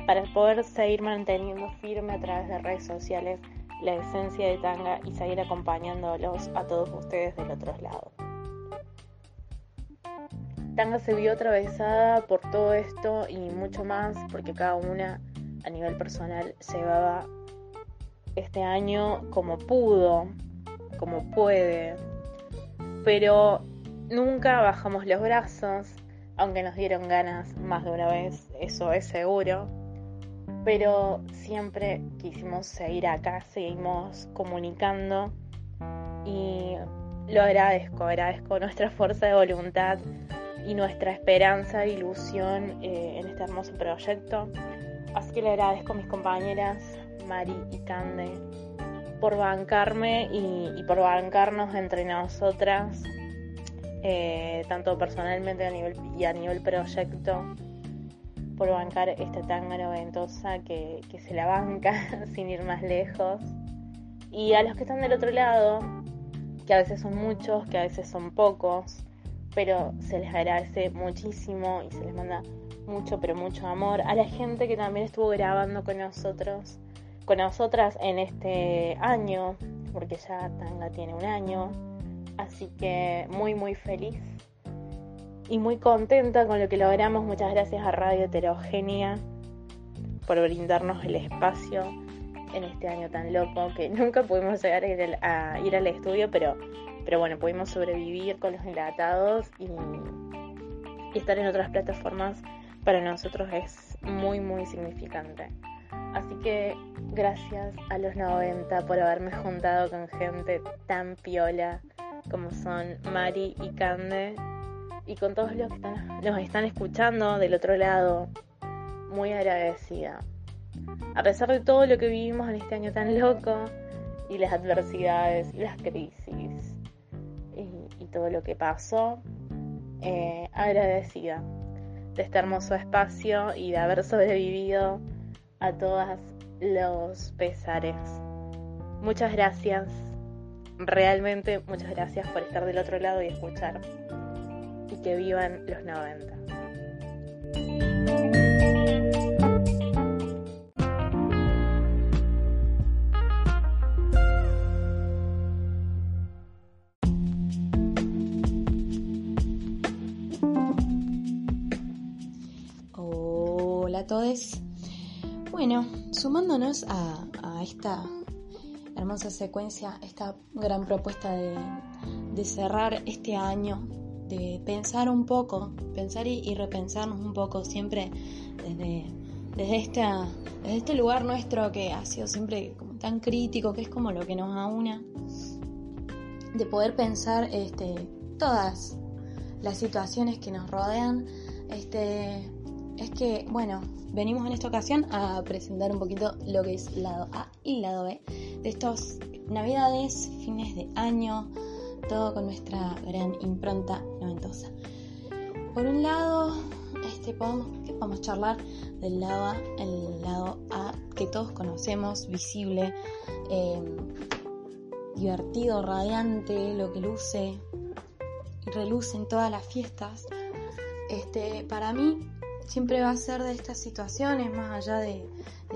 para 0.05 0.23
poder 0.33 0.61
seguir 0.65 1.01
manteniendo 1.01 1.69
firme 1.79 2.15
a 2.15 2.19
través 2.19 2.49
de 2.49 2.57
redes 2.57 2.85
sociales 2.85 3.39
la 3.81 3.95
esencia 3.95 4.45
de 4.49 4.57
Tanga 4.57 4.99
y 5.05 5.13
seguir 5.13 5.39
acompañándolos 5.39 6.49
a 6.53 6.67
todos 6.67 6.89
ustedes 6.89 7.37
del 7.37 7.49
otro 7.49 7.73
lado. 7.81 8.11
Tanga 10.75 10.99
se 10.99 11.13
vio 11.13 11.31
atravesada 11.31 12.27
por 12.27 12.41
todo 12.51 12.73
esto 12.73 13.25
y 13.29 13.37
mucho 13.37 13.85
más 13.85 14.17
porque 14.29 14.53
cada 14.53 14.75
una 14.75 15.21
a 15.63 15.69
nivel 15.69 15.95
personal 15.97 16.53
llevaba 16.73 17.25
este 18.35 18.63
año 18.63 19.29
como 19.29 19.57
pudo, 19.57 20.27
como 20.97 21.29
puede, 21.31 21.95
pero 23.03 23.61
nunca 24.09 24.61
bajamos 24.61 25.05
los 25.05 25.21
brazos, 25.21 25.87
aunque 26.37 26.63
nos 26.63 26.75
dieron 26.75 27.07
ganas 27.07 27.55
más 27.57 27.83
de 27.83 27.91
una 27.91 28.07
vez, 28.07 28.49
eso 28.59 28.91
es 28.93 29.05
seguro 29.05 29.67
pero 30.63 31.21
siempre 31.31 32.01
quisimos 32.21 32.65
seguir 32.65 33.07
acá, 33.07 33.41
seguimos 33.41 34.27
comunicando 34.33 35.31
y 36.25 36.75
lo 37.27 37.41
agradezco, 37.41 38.05
agradezco 38.05 38.59
nuestra 38.59 38.89
fuerza 38.91 39.27
de 39.27 39.33
voluntad 39.33 39.99
y 40.65 40.73
nuestra 40.73 41.11
esperanza 41.11 41.83
e 41.83 41.91
ilusión 41.91 42.81
eh, 42.81 43.19
en 43.19 43.27
este 43.27 43.43
hermoso 43.43 43.73
proyecto. 43.73 44.49
Así 45.13 45.33
que 45.33 45.41
le 45.41 45.49
agradezco 45.51 45.91
a 45.91 45.95
mis 45.95 46.07
compañeras 46.07 46.97
Mari 47.23 47.55
y 47.71 47.79
Cande 47.79 48.31
por 49.19 49.37
bancarme 49.37 50.27
y, 50.33 50.83
por 50.83 50.99
bancarnos 50.99 51.73
entre 51.75 52.03
nosotras, 52.03 53.03
eh, 54.03 54.65
tanto 54.67 54.97
personalmente 54.97 55.65
a 55.65 55.71
nivel, 55.71 55.95
y 56.17 56.25
a 56.25 56.33
nivel 56.33 56.61
proyecto 56.61 57.55
por 58.57 58.69
bancar 58.69 59.07
esta 59.07 59.41
tanga 59.43 59.77
noventosa 59.77 60.59
que, 60.59 60.99
que 61.09 61.19
se 61.19 61.33
la 61.33 61.45
banca 61.45 61.93
sin 62.35 62.49
ir 62.49 62.63
más 62.63 62.81
lejos. 62.81 63.41
Y 64.29 64.55
a 64.55 64.63
los 64.63 64.75
que 64.75 64.83
están 64.83 64.99
del 64.99 65.13
otro 65.13 65.31
lado, 65.31 65.79
que 66.67 66.73
a 66.73 66.79
veces 66.79 66.99
son 66.99 67.15
muchos, 67.15 67.65
que 67.67 67.77
a 67.77 67.83
veces 67.83 68.09
son 68.09 68.31
pocos, 68.31 69.05
pero 69.55 69.93
se 69.99 70.19
les 70.19 70.35
agradece 70.35 70.89
muchísimo 70.89 71.81
y 71.87 71.91
se 71.93 72.03
les 72.03 72.13
manda 72.13 72.41
mucho, 72.87 73.19
pero 73.19 73.35
mucho 73.35 73.67
amor. 73.67 74.01
A 74.01 74.15
la 74.15 74.25
gente 74.25 74.67
que 74.67 74.75
también 74.75 75.05
estuvo 75.05 75.29
grabando 75.29 75.83
con 75.83 75.97
nosotros, 75.97 76.79
con 77.25 77.37
nosotras 77.37 77.97
en 78.01 78.19
este 78.19 78.97
año, 79.01 79.55
porque 79.91 80.15
ya 80.15 80.49
Tanga 80.57 80.89
tiene 80.89 81.13
un 81.13 81.25
año. 81.25 81.71
Así 82.37 82.67
que 82.79 83.27
muy, 83.29 83.53
muy 83.53 83.75
feliz 83.75 84.19
y 85.49 85.59
muy 85.59 85.77
contenta 85.77 86.47
con 86.47 86.59
lo 86.59 86.67
que 86.67 86.77
logramos. 86.77 87.23
Muchas 87.23 87.51
gracias 87.51 87.85
a 87.85 87.91
Radio 87.91 88.25
Heterogénea 88.25 89.17
por 90.25 90.41
brindarnos 90.41 91.03
el 91.03 91.15
espacio 91.15 91.83
en 92.53 92.63
este 92.63 92.87
año 92.87 93.09
tan 93.09 93.33
loco 93.33 93.71
que 93.75 93.89
nunca 93.89 94.23
pudimos 94.23 94.61
llegar 94.61 94.83
a 94.83 95.59
ir 95.59 95.75
al, 95.75 95.87
estudio, 95.87 96.29
pero, 96.31 96.57
pero 97.05 97.19
bueno, 97.19 97.37
pudimos 97.37 97.69
sobrevivir 97.69 98.39
con 98.39 98.53
los 98.53 98.65
enlatados 98.65 99.51
y 99.59 99.67
estar 101.17 101.37
en 101.37 101.47
otras 101.47 101.69
plataformas 101.69 102.41
para 102.83 103.01
nosotros 103.01 103.49
es 103.53 103.97
muy, 104.01 104.39
muy 104.39 104.65
significante. 104.65 105.49
Así 106.13 106.35
que 106.43 106.75
gracias 107.13 107.75
a 107.89 107.97
los 107.97 108.15
90 108.15 108.85
por 108.85 108.99
haberme 108.99 109.31
juntado 109.31 109.89
con 109.89 110.07
gente 110.07 110.61
tan 110.87 111.15
piola 111.15 111.81
como 112.29 112.51
son 112.51 112.97
Mari 113.11 113.55
y 113.61 113.69
Cande 113.71 114.35
y 115.05 115.15
con 115.15 115.33
todos 115.35 115.55
los 115.55 115.69
que 115.69 115.75
están, 115.75 116.21
nos 116.23 116.39
están 116.39 116.65
escuchando 116.65 117.37
del 117.37 117.53
otro 117.53 117.75
lado. 117.75 118.29
Muy 119.11 119.31
agradecida. 119.31 120.19
A 121.15 121.21
pesar 121.23 121.49
de 121.49 121.59
todo 121.59 121.85
lo 121.85 121.97
que 121.97 122.07
vivimos 122.07 122.49
en 122.49 122.55
este 122.55 122.75
año 122.75 122.91
tan 122.91 123.19
loco 123.19 123.65
y 124.29 124.37
las 124.37 124.53
adversidades 124.53 125.53
y 125.53 125.57
las 125.57 125.77
crisis 125.77 126.75
y, 127.99 128.05
todo 128.07 128.29
lo 128.29 128.43
que 128.43 128.55
pasó, 128.55 129.19
eh, 130.01 130.47
agradecida 130.53 131.41
de 132.13 132.21
este 132.21 132.37
hermoso 132.37 132.75
espacio 132.75 133.55
y 133.55 133.71
de 133.71 133.77
haber 133.77 134.03
sobrevivido 134.03 134.99
a 135.63 135.71
todos 135.71 136.19
los 136.59 137.31
pesares. 137.37 137.95
Muchas 139.01 139.31
gracias, 139.31 139.87
realmente 140.77 141.61
muchas 141.67 141.89
gracias 141.91 142.27
por 142.29 142.41
estar 142.41 142.65
del 142.65 142.77
otro 142.77 142.99
lado 142.99 143.21
y 143.21 143.27
escuchar. 143.27 143.79
Y 144.91 145.01
que 145.01 145.15
vivan 145.15 145.65
los 145.65 145.83
90. 145.83 146.42
Sumándonos 166.33 166.83
a, 166.89 167.61
esta 167.61 168.03
hermosa 168.95 169.29
secuencia, 169.29 169.99
esta 170.01 170.35
gran 170.55 170.83
propuesta 170.83 171.31
de, 171.31 172.43
cerrar 172.43 173.03
este 173.05 173.35
año, 173.35 173.87
de 174.29 174.59
pensar 174.65 175.11
un 175.11 175.27
poco, 175.27 175.71
pensar 175.93 176.25
y, 176.25 176.55
repensarnos 176.55 177.19
un 177.19 177.33
poco 177.35 177.63
siempre 177.63 178.09
desde, 178.57 179.05
desde, 179.55 179.75
esta, 179.77 180.27
desde 180.63 180.77
este 180.77 180.95
lugar 180.95 181.23
nuestro 181.23 181.71
que 181.71 181.93
ha 181.93 182.03
sido 182.03 182.25
siempre 182.25 182.75
tan 182.99 183.19
crítico, 183.19 183.71
que 183.71 183.81
es 183.81 183.89
como 183.89 184.11
lo 184.11 184.25
que 184.25 184.35
nos 184.35 184.57
aúna, 184.57 185.03
de 186.55 186.65
poder 186.65 186.95
pensar 186.95 187.43
este, 187.43 188.07
todas 188.39 188.97
las 189.61 189.77
situaciones 189.77 190.39
que 190.39 190.51
nos 190.51 190.67
rodean, 190.67 191.27
este, 191.69 192.49
es 192.97 193.09
que, 193.11 193.45
bueno, 193.49 193.81
venimos 194.11 194.45
en 194.45 194.53
esta 194.53 194.67
ocasión 194.67 195.05
a 195.11 195.41
presentar 195.43 195.91
un 195.91 195.99
poquito 195.99 196.35
lo 196.45 196.63
que 196.63 196.75
es 196.75 196.95
lado 196.95 197.27
A 197.33 197.47
y 197.63 197.81
lado 197.81 198.03
B 198.05 198.21
de 198.61 198.69
estos 198.69 199.17
navidades, 199.47 200.29
fines 200.43 200.75
de 200.75 200.87
año, 200.95 201.49
todo 202.07 202.33
con 202.33 202.45
nuestra 202.45 202.95
gran 203.05 203.35
impronta 203.41 204.01
noventosa. 204.21 204.69
Por 205.73 205.85
un 205.85 206.03
lado, 206.03 206.55
este, 207.07 207.33
podemos, 207.33 207.67
¿qué 207.85 207.93
podemos 207.93 208.21
charlar 208.21 208.57
del 208.99 209.19
lado 209.19 209.45
A? 209.45 209.57
El 209.79 210.21
lado 210.21 210.59
A 210.71 210.93
que 211.15 211.25
todos 211.27 211.51
conocemos, 211.51 212.27
visible, 212.27 212.93
em, 213.49 213.97
divertido, 215.15 215.81
radiante, 215.81 216.75
lo 216.75 216.91
que 216.93 217.01
luce 217.01 217.59
y 218.65 218.69
reluce 218.71 219.17
en 219.17 219.27
todas 219.27 219.49
las 219.49 219.65
fiestas. 219.65 220.27
Este, 221.09 221.63
para 221.63 221.93
mí 221.93 222.19
siempre 222.67 223.01
va 223.01 223.11
a 223.11 223.17
ser 223.17 223.43
de 223.43 223.51
estas 223.51 223.77
situaciones, 223.77 224.55
más 224.55 224.71
allá 224.71 224.97
de, 224.99 225.25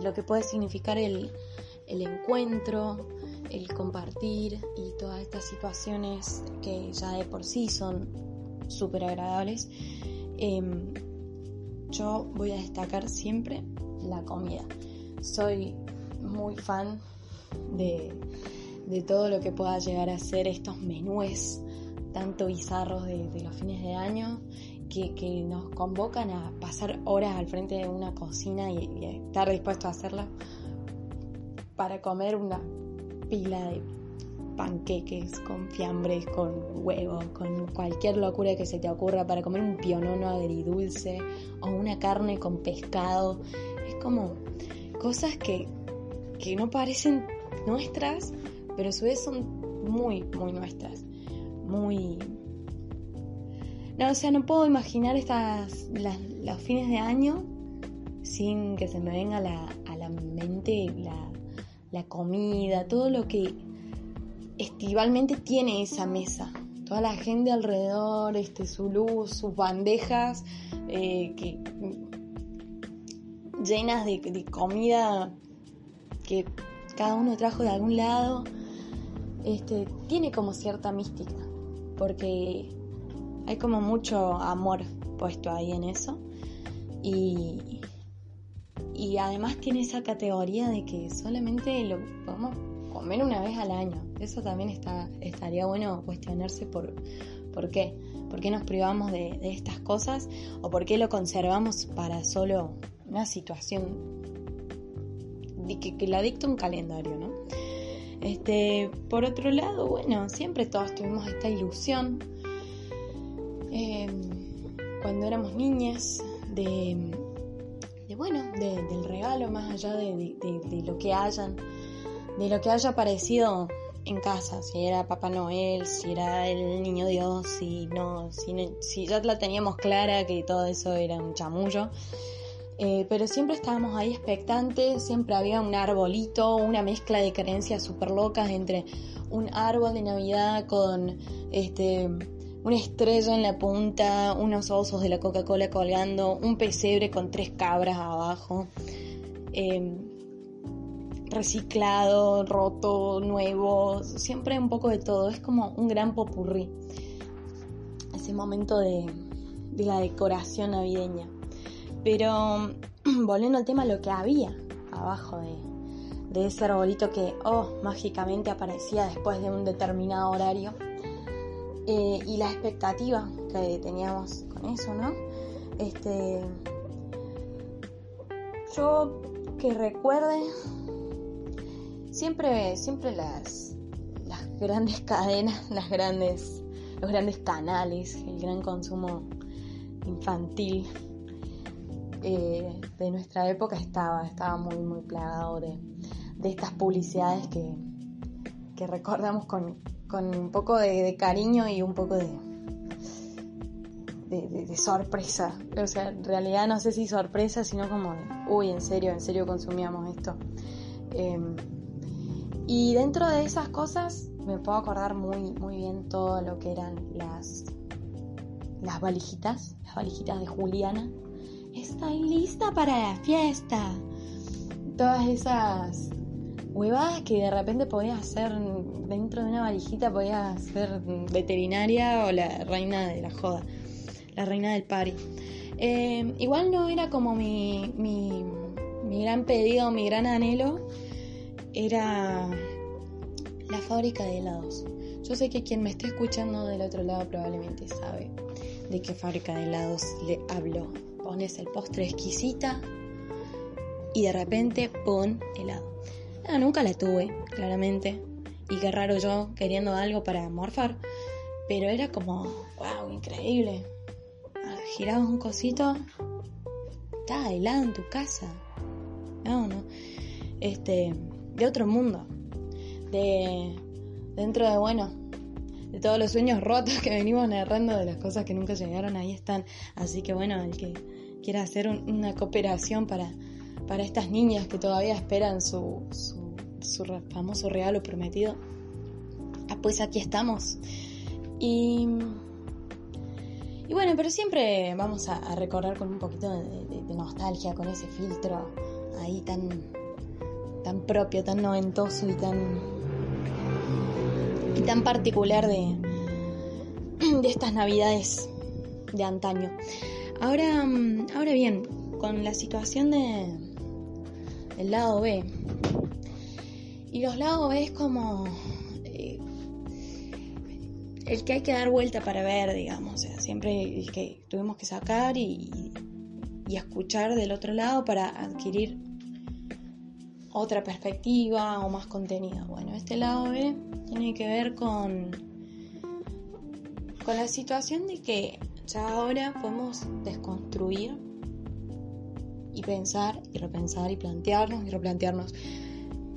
lo 0.01 0.13
que 0.13 0.23
puede 0.23 0.43
significar 0.43 0.97
el, 0.97 1.31
encuentro, 1.87 3.07
el 3.49 3.67
compartir 3.73 4.59
y 4.77 4.97
todas 4.99 5.21
estas 5.21 5.45
situaciones 5.45 6.43
que 6.61 6.91
ya 6.93 7.13
de 7.13 7.25
por 7.25 7.43
sí 7.43 7.67
son 7.67 8.09
súper 8.67 9.03
agradables. 9.05 9.69
Em, 10.37 10.93
yo 11.89 12.29
voy 12.35 12.51
a 12.51 12.55
destacar 12.55 13.09
siempre 13.09 13.63
la 14.03 14.23
comida. 14.23 14.63
Soy 15.21 15.73
muy 16.21 16.55
fan 16.57 16.99
de, 17.75 18.13
todo 19.07 19.29
lo 19.29 19.39
que 19.39 19.51
pueda 19.51 19.79
llegar 19.79 20.09
a 20.09 20.19
ser 20.19 20.47
estos 20.47 20.77
menúes 20.77 21.61
tanto 22.13 22.47
bizarros 22.47 23.05
de 23.05 23.41
los 23.43 23.55
fines 23.55 23.81
de 23.83 23.93
año 23.93 24.39
que, 24.89 25.43
nos 25.47 25.69
convocan 25.69 26.29
a 26.31 26.51
pasar 26.59 26.99
horas 27.05 27.35
al 27.35 27.47
frente 27.47 27.75
de 27.75 27.87
una 27.87 28.13
cocina 28.13 28.71
y, 28.71 29.21
estar 29.27 29.49
dispuesto 29.49 29.87
a 29.87 29.91
hacerla 29.91 30.27
para 31.75 32.01
comer 32.01 32.35
una 32.35 32.61
pila 33.29 33.59
de 33.69 33.81
panqueques 34.55 35.39
con 35.41 35.69
fiambres, 35.69 36.25
con 36.27 36.53
huevos, 36.83 37.23
con 37.33 37.67
cualquier 37.67 38.17
locura 38.17 38.55
que 38.55 38.65
se 38.65 38.79
te 38.79 38.89
ocurra, 38.89 39.27
para 39.27 39.41
comer 39.41 39.61
un 39.61 39.77
pionono 39.77 40.27
agridulce 40.27 41.19
o 41.61 41.67
una 41.67 41.99
carne 41.99 42.39
con 42.39 42.57
pescado. 42.57 43.39
Es 43.87 43.95
como 43.95 44.33
cosas 44.99 45.37
que, 45.37 45.67
que 46.39 46.55
no 46.55 46.69
parecen 46.71 47.25
nuestras, 47.67 48.33
pero 48.75 48.89
a 48.89 48.91
su 48.91 49.05
vez 49.05 49.23
son 49.23 49.45
muy, 49.85 50.23
muy 50.23 50.51
nuestras. 50.51 51.03
Muy, 51.67 52.17
no, 53.97 54.11
o 54.11 54.15
sea, 54.15 54.31
no 54.31 54.45
puedo 54.45 54.65
imaginar 54.65 55.15
estas, 55.15 55.87
los 55.91 56.61
fines 56.61 56.87
de 56.87 56.97
año 56.97 57.43
sin 58.21 58.75
que 58.75 58.87
se 58.87 58.99
me 58.99 59.11
venga 59.11 59.37
a 59.37 59.95
la 59.97 60.09
mente 60.09 60.93
la, 61.91 62.03
comida, 62.03 62.87
todo 62.87 63.09
lo 63.09 63.27
que 63.27 63.55
estivalmente 64.59 65.35
tiene 65.37 65.81
esa 65.81 66.05
mesa. 66.05 66.53
Toda 66.85 67.01
la 67.01 67.15
gente 67.15 67.51
alrededor, 67.51 68.37
este, 68.37 68.67
su 68.67 68.89
luz, 68.89 69.31
sus 69.31 69.55
bandejas, 69.55 70.45
eh, 70.89 71.33
que, 71.35 71.59
llenas 73.63 74.05
de, 74.05 74.19
de 74.19 74.45
comida 74.45 75.33
que 76.23 76.45
cada 76.95 77.15
uno 77.15 77.35
trajo 77.35 77.63
de 77.63 77.69
algún 77.69 77.97
lado, 77.97 78.43
este, 79.43 79.87
tiene 80.07 80.31
como 80.31 80.53
cierta 80.53 80.91
mística, 80.91 81.35
porque 81.97 82.76
hay 83.47 83.57
como 83.57 83.81
mucho 83.81 84.33
amor 84.33 84.81
puesto 85.17 85.49
ahí 85.49 85.71
en 85.71 85.85
eso. 85.85 86.19
Y, 87.01 87.79
y 88.93 89.17
además 89.17 89.57
tiene 89.57 89.81
esa 89.81 90.03
categoría 90.03 90.69
de 90.69 90.85
que 90.85 91.09
solamente 91.09 91.83
lo 91.85 91.97
podemos 92.25 92.55
comer 92.91 93.23
una 93.23 93.41
vez 93.41 93.57
al 93.57 93.71
año. 93.71 94.03
Eso 94.19 94.41
también 94.41 94.69
está, 94.69 95.09
estaría 95.21 95.65
bueno 95.65 96.03
cuestionarse 96.05 96.65
por, 96.65 96.93
por 97.53 97.69
qué. 97.69 97.95
¿Por 98.29 98.41
qué 98.41 98.51
nos 98.51 98.63
privamos 98.63 99.13
de, 99.13 99.39
estas 99.41 99.79
cosas? 99.79 100.27
¿O 100.61 100.69
por 100.69 100.83
qué 100.83 100.97
lo 100.97 101.07
conservamos 101.07 101.85
para 101.95 102.25
solo 102.25 102.73
una 103.07 103.25
situación 103.25 103.97
que, 105.79 105.95
que 105.95 106.07
la 106.07 106.21
dicta 106.21 106.47
un 106.47 106.57
calendario, 106.57 107.15
¿no? 107.15 107.31
Este, 108.21 108.89
por 109.09 109.23
otro 109.23 109.51
lado, 109.51 109.87
bueno, 109.87 110.27
siempre 110.27 110.65
todos 110.65 110.93
tuvimos 110.95 111.27
esta 111.27 111.49
ilusión 111.49 112.19
Em, 113.71 114.29
cuando 115.01 115.25
éramos 115.25 115.53
niñas, 115.53 116.21
de, 116.53 116.97
bueno, 118.15 118.43
del 118.59 119.03
regalo, 119.03 119.49
más 119.49 119.71
allá 119.71 119.93
de, 119.95 120.35
lo 120.85 120.97
que 120.97 121.13
hayan, 121.13 121.55
de 122.39 122.49
lo 122.49 122.59
que 122.61 122.69
haya 122.69 122.89
aparecido 122.89 123.67
en 124.05 124.19
casa, 124.21 124.61
si 124.63 124.85
era 124.85 125.07
Papá 125.07 125.29
Noel, 125.29 125.85
si 125.85 126.11
era 126.11 126.47
el 126.47 126.81
Niño 126.81 127.05
Dios, 127.07 127.47
si 127.47 127.87
no, 127.87 128.31
si, 128.31 129.05
ya 129.05 129.21
la 129.21 129.37
teníamos 129.37 129.75
clara 129.75 130.25
que 130.25 130.43
todo 130.43 130.65
eso 130.65 130.93
era 130.93 131.15
un 131.15 131.33
chamullo. 131.33 131.89
Eh, 132.79 133.07
pero 133.09 133.27
siempre 133.27 133.55
estábamos 133.55 133.95
ahí 133.95 134.11
expectantes, 134.11 135.03
siempre 135.03 135.33
había 135.35 135.61
un 135.61 135.73
arbolito, 135.73 136.55
una 136.57 136.83
mezcla 136.83 137.19
de 137.19 137.33
creencias 137.33 137.83
súper 137.83 138.11
locas 138.11 138.51
entre 138.51 138.85
un 139.31 139.51
árbol 139.53 139.93
de 139.95 140.03
Navidad 140.03 140.67
con 140.67 141.17
este 141.51 142.07
una 142.67 142.75
estrella 142.75 143.33
en 143.33 143.43
la 143.43 143.57
punta, 143.57 144.33
unos 144.33 144.71
osos 144.71 145.01
de 145.01 145.07
la 145.07 145.21
Coca-Cola 145.21 145.69
colgando, 145.69 146.35
un 146.35 146.57
pesebre 146.57 147.09
con 147.09 147.31
tres 147.31 147.51
cabras 147.51 147.97
abajo, 147.97 148.67
em, 149.53 149.95
reciclado, 151.29 152.43
roto, 152.43 153.21
nuevo, 153.21 154.03
siempre 154.03 154.59
un 154.59 154.67
poco 154.67 154.89
de 154.89 154.97
todo, 154.97 155.29
es 155.29 155.39
como 155.39 155.69
un 155.77 155.87
gran 155.87 156.13
popurrí, 156.13 156.69
ese 158.13 158.33
momento 158.33 158.79
de, 158.79 159.05
la 159.77 160.01
decoración 160.01 160.71
navideña. 160.71 161.25
Pero 162.03 162.69
volviendo 163.23 163.59
al 163.59 163.63
tema, 163.63 163.85
lo 163.85 164.01
que 164.01 164.09
había 164.09 164.53
abajo 164.91 165.37
de, 165.37 166.37
de 166.37 166.47
ese 166.47 166.65
arbolito 166.65 167.11
que, 167.11 167.33
oh, 167.45 167.77
mágicamente 167.81 168.49
aparecía 168.49 169.05
después 169.05 169.41
de 169.41 169.49
un 169.49 169.63
determinado 169.63 170.31
horario 170.31 170.73
eh, 171.87 172.19
y 172.25 172.35
la 172.35 172.51
expectativa 172.51 173.29
que 173.49 173.79
teníamos 173.81 174.43
con 174.53 174.65
eso, 174.65 174.93
¿no? 174.93 175.13
Este, 175.79 176.41
yo 178.75 179.21
que 179.57 179.73
recuerde 179.73 180.43
siempre, 182.11 182.75
siempre 182.75 183.15
las, 183.15 183.73
las 184.25 184.59
grandes 184.59 184.99
cadenas, 184.99 185.69
las 185.71 185.89
grandes, 185.89 186.61
los 186.99 187.09
grandes 187.09 187.37
canales, 187.37 188.15
el 188.15 188.37
gran 188.37 188.61
consumo 188.61 189.21
infantil 190.05 190.87
eh, 192.21 192.81
de 192.99 193.11
nuestra 193.11 193.49
época 193.49 193.77
estaba, 193.77 194.27
estaba 194.27 194.57
muy, 194.57 194.75
muy 194.75 195.03
plagado 195.03 195.61
de, 195.61 195.79
estas 196.43 196.71
publicidades 196.71 197.47
que, 197.47 197.75
que 198.75 198.87
recordamos 198.87 199.45
con, 199.45 199.77
un 200.13 200.51
poco 200.51 200.77
de, 200.77 201.15
cariño 201.17 201.67
y 201.67 201.81
un 201.81 201.93
poco 201.93 202.15
de, 202.15 202.27
de, 204.29 204.77
sorpresa. 204.77 205.57
O 205.81 205.87
sea, 205.87 206.09
en 206.09 206.23
realidad 206.23 206.67
no 206.67 206.79
sé 206.79 206.91
si 206.91 207.07
sorpresa, 207.07 207.63
sino 207.63 207.89
como, 207.89 208.15
uy, 208.49 208.69
en 208.69 208.81
serio, 208.81 209.11
en 209.11 209.21
serio 209.21 209.45
consumíamos 209.45 210.15
esto. 210.15 210.35
Em, 211.11 211.55
y 212.67 212.93
dentro 212.93 213.27
de 213.29 213.43
esas 213.45 213.69
cosas 213.69 214.29
me 214.45 214.57
puedo 214.59 214.77
acordar 214.77 215.13
muy, 215.13 215.51
muy 215.53 215.77
bien 215.77 216.09
todo 216.09 216.41
lo 216.41 216.59
que 216.59 216.71
eran 216.71 216.95
las, 217.13 217.65
las 218.81 218.99
valijitas, 218.99 219.75
las 219.83 219.95
valijitas 219.95 220.39
de 220.39 220.47
Juliana. 220.47 221.09
Estoy 221.73 222.23
lista 222.23 222.71
para 222.71 222.97
la 222.97 223.15
fiesta. 223.17 223.91
Todas 224.97 225.27
esas 225.27 226.09
huevadas 226.77 227.23
que 227.23 227.41
de 227.41 227.49
repente 227.49 227.87
podías 227.87 228.19
hacer 228.19 228.51
dentro 229.07 229.43
de 229.43 229.49
una 229.49 229.61
valijita, 229.61 230.13
podías 230.13 230.61
ser 230.61 231.01
veterinaria 231.31 232.25
o 232.27 232.31
la 232.31 232.63
reina 232.65 233.07
de 233.07 233.21
la 233.21 233.31
joda, 233.31 233.63
la 234.35 234.45
reina 234.45 234.73
del 234.73 234.83
party. 234.83 235.13
Eh, 235.79 236.35
igual 236.37 236.69
no 236.69 236.87
era 236.87 237.09
como 237.09 237.33
mi, 237.33 237.91
mi, 237.97 238.43
mi 239.03 239.23
gran 239.23 239.45
pedido, 239.45 239.89
mi 239.89 240.05
gran 240.05 240.27
anhelo, 240.27 240.87
era 241.73 242.47
la 243.69 243.77
fábrica 243.79 244.23
de 244.23 244.37
helados. 244.37 244.85
Yo 245.23 245.35
sé 245.35 245.49
que 245.49 245.63
quien 245.63 245.81
me 245.81 245.89
esté 245.89 246.07
escuchando 246.07 246.65
del 246.67 246.81
otro 246.81 247.01
lado 247.01 247.27
probablemente 247.27 247.87
sabe 247.87 248.29
de 248.91 249.01
qué 249.01 249.15
fábrica 249.15 249.55
de 249.55 249.63
helados 249.63 250.03
le 250.27 250.39
hablo. 250.49 250.87
Pones 251.23 251.57
el 251.57 251.65
postre 251.69 252.05
exquisita 252.05 252.79
y 254.13 254.21
de 254.23 254.31
repente 254.31 254.91
pon 255.03 255.39
helado. 255.57 255.96
Ah, 256.49 256.57
nunca 256.57 256.81
la 256.81 256.93
tuve, 256.93 257.35
claramente. 257.49 258.21
Y 258.69 258.79
qué 258.79 258.91
raro 258.91 259.17
yo 259.17 259.49
queriendo 259.55 259.93
algo 259.93 260.23
para 260.23 260.47
morfar. 260.49 260.97
Pero 261.67 261.89
era 261.89 262.09
como, 262.09 262.43
wow, 262.77 263.11
increíble. 263.11 263.83
Ah, 264.65 264.77
girabas 264.95 265.27
un 265.27 265.39
cosito, 265.39 265.95
estaba 267.19 267.51
helado 267.51 267.83
en 267.83 267.93
tu 267.93 268.07
casa. 268.09 268.47
No, 269.43 269.67
no. 269.67 269.83
Este, 270.61 271.13
de 271.55 271.65
otro 271.65 271.85
mundo. 271.85 272.25
De, 273.11 273.75
dentro 274.35 274.69
de, 274.69 274.77
bueno, 274.77 275.09
de 275.91 275.99
todos 275.99 276.17
los 276.17 276.31
sueños 276.31 276.61
rotos 276.61 276.99
que 277.01 277.09
venimos 277.09 277.47
narrando, 277.49 277.97
de 277.97 278.05
las 278.05 278.17
cosas 278.17 278.45
que 278.45 278.53
nunca 278.53 278.73
llegaron, 278.73 279.17
ahí 279.17 279.33
están. 279.33 279.65
Así 279.95 280.21
que 280.21 280.33
bueno, 280.33 280.61
el 280.63 280.77
que 280.77 280.93
quiera 281.43 281.61
hacer 281.61 281.89
una 281.89 282.33
cooperación 282.35 283.07
para, 283.07 283.31
para 283.87 284.03
estas 284.03 284.29
niñas 284.29 284.67
que 284.67 284.77
todavía 284.77 285.15
esperan 285.15 285.61
su, 285.61 286.01
su, 286.11 287.05
famoso 287.31 287.69
regalo 287.69 288.03
prometido, 288.03 288.55
ah, 289.69 289.77
pues 289.81 290.01
aquí 290.01 290.19
estamos. 290.19 290.77
Y, 291.59 292.07
y 293.87 293.93
bueno, 293.93 294.13
pero 294.15 294.29
siempre 294.29 294.93
vamos 294.95 295.29
a, 295.29 295.55
recordar 295.55 295.97
con 295.97 296.09
un 296.09 296.19
poquito 296.19 296.49
de, 296.49 297.15
nostalgia, 297.15 297.73
con 297.73 297.87
ese 297.87 298.05
filtro 298.07 298.69
ahí 299.21 299.41
tan, 299.41 299.69
tan 300.83 301.01
propio, 301.01 301.43
tan 301.43 301.61
noventoso 301.61 302.29
y 302.29 302.33
tan 302.33 302.79
y 304.75 304.81
tan 304.81 305.03
particular 305.03 305.65
de, 305.65 305.95
de 307.41 307.49
estas 307.49 307.73
navidades 307.73 308.47
de 309.13 309.23
antaño. 309.23 309.71
Ahora, 310.39 310.85
ahora 311.35 311.53
bien, 311.53 311.87
con 312.19 312.43
la 312.43 312.53
situación 312.53 313.09
de 313.09 313.66
el 314.77 314.91
lado 314.91 315.21
B. 315.21 315.43
Y 317.11 317.21
los 317.21 317.37
lados 317.37 317.69
B 317.69 317.83
es 317.83 317.91
como 317.91 318.45
eh, 319.03 319.39
el 321.25 321.43
que 321.43 321.53
hay 321.53 321.61
que 321.61 321.73
dar 321.73 321.89
vuelta 321.89 322.21
para 322.21 322.43
ver, 322.43 322.73
digamos. 322.73 323.15
O 323.15 323.17
sea, 323.17 323.39
siempre 323.39 324.05
que 324.13 324.43
tuvimos 324.49 324.77
que 324.77 324.85
sacar 324.85 325.37
y, 325.37 325.91
y 326.67 326.75
escuchar 326.75 327.35
del 327.35 327.51
otro 327.51 327.73
lado 327.73 328.05
para 328.05 328.29
adquirir 328.29 328.97
otra 330.51 330.83
perspectiva 330.83 331.79
o 331.79 331.89
más 331.89 332.07
contenido. 332.07 332.65
Bueno, 332.65 332.95
este 332.95 333.17
lado 333.17 333.49
B 333.49 333.75
tiene 334.07 334.33
que 334.33 334.47
ver 334.47 334.75
con, 334.75 335.31
con 337.23 337.35
la 337.35 337.47
situación 337.47 338.07
de 338.07 338.21
que 338.21 338.59
ya 338.85 339.07
ahora 339.09 339.53
podemos 339.61 340.05
desconstruir 340.23 341.26
y 342.77 342.81
pensar 342.81 343.41
y 343.51 343.57
repensar 343.57 344.11
y 344.11 344.15
plantearnos 344.15 344.85
y 344.85 344.89
replantearnos 344.91 345.53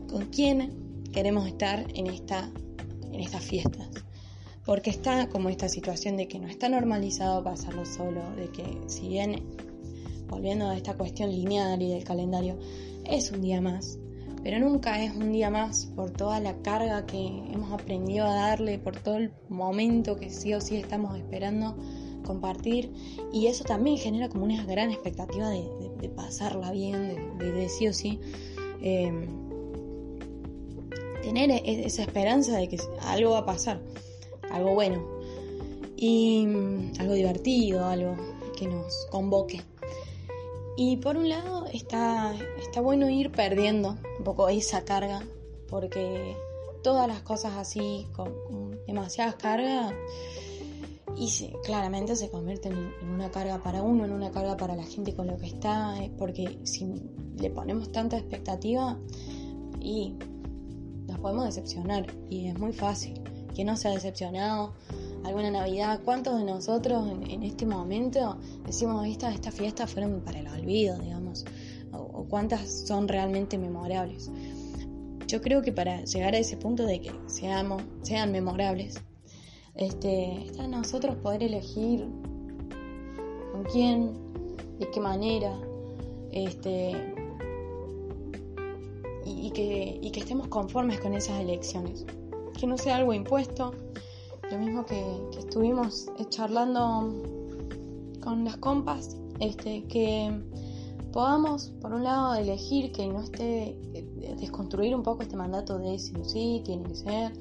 con 0.08 0.26
quién 0.26 1.02
queremos 1.12 1.46
estar 1.46 1.86
en, 1.94 2.06
esta, 2.06 2.50
en 3.12 3.20
estas 3.20 3.44
fiestas. 3.44 3.88
Porque 4.64 4.90
está 4.90 5.28
como 5.28 5.48
esta 5.48 5.68
situación 5.68 6.16
de 6.16 6.28
que 6.28 6.38
no 6.38 6.48
está 6.48 6.68
normalizado 6.68 7.42
pasarlo 7.44 7.84
solo, 7.84 8.22
de 8.36 8.48
que 8.48 8.78
si 8.86 9.08
bien, 9.08 9.42
volviendo 10.28 10.68
a 10.68 10.76
esta 10.76 10.94
cuestión 10.94 11.30
lineal 11.30 11.80
y 11.82 11.90
del 11.90 12.04
calendario, 12.04 12.58
es 13.04 13.32
un 13.32 13.40
día 13.40 13.60
más, 13.60 13.98
pero 14.42 14.58
nunca 14.58 15.02
es 15.02 15.14
un 15.14 15.32
día 15.32 15.50
más 15.50 15.86
por 15.96 16.10
toda 16.10 16.40
la 16.40 16.56
carga 16.62 17.06
que 17.06 17.26
hemos 17.26 17.72
aprendido 17.72 18.26
a 18.26 18.34
darle, 18.34 18.78
por 18.78 18.96
todo 18.96 19.16
el 19.16 19.32
momento 19.48 20.16
que 20.16 20.30
sí 20.30 20.54
o 20.54 20.60
sí 20.60 20.76
estamos 20.76 21.16
esperando 21.18 21.76
compartir. 22.22 22.92
Y 23.32 23.46
eso 23.46 23.64
también 23.64 23.98
genera 23.98 24.28
como 24.28 24.44
una 24.44 24.64
gran 24.64 24.90
expectativa 24.90 25.48
de, 25.48 26.08
pasarla 26.14 26.72
bien, 26.72 27.38
de, 27.38 27.68
sí 27.68 27.88
o 27.88 27.92
sí. 27.92 28.20
Em, 28.82 29.26
tener 31.22 31.50
e, 31.50 31.86
esa 31.86 32.02
esperanza 32.02 32.56
de 32.56 32.68
que 32.68 32.78
algo 33.02 33.32
va 33.32 33.38
a 33.38 33.46
pasar, 33.46 33.80
algo 34.50 34.74
bueno. 34.74 35.04
Y 35.96 36.46
mm, 36.46 36.92
algo 36.98 37.14
divertido, 37.14 37.84
algo 37.84 38.16
que 38.58 38.66
nos 38.66 39.06
convoque. 39.10 39.60
Y 40.76 40.96
por 40.96 41.16
un 41.16 41.28
lado 41.28 41.66
está, 41.72 42.34
está 42.58 42.80
bueno 42.80 43.10
ir 43.10 43.30
perdiendo 43.30 43.98
un 44.18 44.24
poco 44.24 44.48
esa 44.48 44.84
carga, 44.84 45.22
porque 45.68 46.36
todas 46.82 47.06
las 47.06 47.20
cosas 47.20 47.54
así, 47.56 48.06
con, 48.14 48.32
demasiadas 48.86 49.34
cargas, 49.34 49.92
y 51.16 51.52
claramente 51.64 52.16
se 52.16 52.30
convierten 52.30 52.72
en, 53.02 53.08
una 53.08 53.30
carga 53.30 53.62
para 53.62 53.82
uno, 53.82 54.04
en 54.04 54.12
una 54.12 54.30
carga 54.30 54.56
para 54.56 54.76
la 54.76 54.84
gente 54.84 55.14
con 55.14 55.26
lo 55.26 55.36
que 55.36 55.46
está, 55.46 56.02
eh, 56.02 56.10
porque 56.16 56.58
si 56.64 56.86
le 57.36 57.50
ponemos 57.50 57.92
tanta 57.92 58.16
expectativa 58.18 58.98
y 59.80 60.14
nos 61.06 61.18
podemos 61.18 61.44
decepcionar, 61.44 62.06
y 62.28 62.46
es 62.46 62.58
muy 62.58 62.72
fácil. 62.72 63.20
Que 63.54 63.64
no 63.64 63.76
se 63.76 63.88
ha 63.88 63.90
decepcionado 63.90 64.74
alguna 65.24 65.50
Navidad, 65.50 66.00
¿cuántos 66.04 66.38
de 66.38 66.44
nosotros 66.44 67.10
en, 67.28 67.42
este 67.42 67.66
momento 67.66 68.38
decimos, 68.64 69.06
esta, 69.06 69.32
estas 69.34 69.54
fiestas 69.54 69.90
fueron 69.90 70.20
para 70.20 70.38
el 70.38 70.48
olvido, 70.48 70.96
digamos? 70.98 71.44
O, 71.92 72.24
cuántas 72.28 72.86
son 72.86 73.08
realmente 73.08 73.58
memorables? 73.58 74.30
Yo 75.26 75.40
creo 75.40 75.62
que 75.62 75.72
para 75.72 76.04
llegar 76.04 76.34
a 76.34 76.38
ese 76.38 76.56
punto 76.56 76.86
de 76.86 77.00
que 77.00 77.12
seamos, 77.26 77.82
sean 78.02 78.32
memorables, 78.32 79.00
este, 79.74 80.46
está 80.46 80.64
en 80.64 80.72
nosotros 80.72 81.16
poder 81.16 81.42
elegir 81.42 82.06
con 83.52 83.64
quién, 83.64 84.14
de 84.78 84.90
qué 84.90 85.00
manera, 85.00 85.58
este, 86.32 87.14
y, 89.24 89.50
que, 89.50 89.98
y 90.00 90.10
que 90.10 90.20
estemos 90.20 90.48
conformes 90.48 91.00
con 91.00 91.14
esas 91.14 91.40
elecciones. 91.40 92.04
Que 92.58 92.66
no 92.66 92.76
sea 92.76 92.96
algo 92.96 93.12
impuesto, 93.12 93.72
lo 94.50 94.58
mismo 94.58 94.84
que, 94.84 95.04
estuvimos 95.38 96.08
eh, 96.18 96.26
charlando 96.28 97.14
con 98.20 98.44
las 98.44 98.56
compas, 98.56 99.16
este, 99.38 99.84
que 99.84 100.30
podamos, 101.12 101.72
por 101.80 101.92
un 101.92 102.04
lado, 102.04 102.34
elegir 102.34 102.92
que 102.92 103.06
no 103.06 103.20
esté, 103.20 103.76
eh, 103.94 104.36
desconstruir 104.38 104.94
un 104.94 105.02
poco 105.02 105.22
este 105.22 105.36
mandato 105.36 105.78
de 105.78 105.98
sí 105.98 106.12
sí, 106.24 106.62
tiene 106.64 106.82
que 106.84 106.94
ser, 106.94 107.32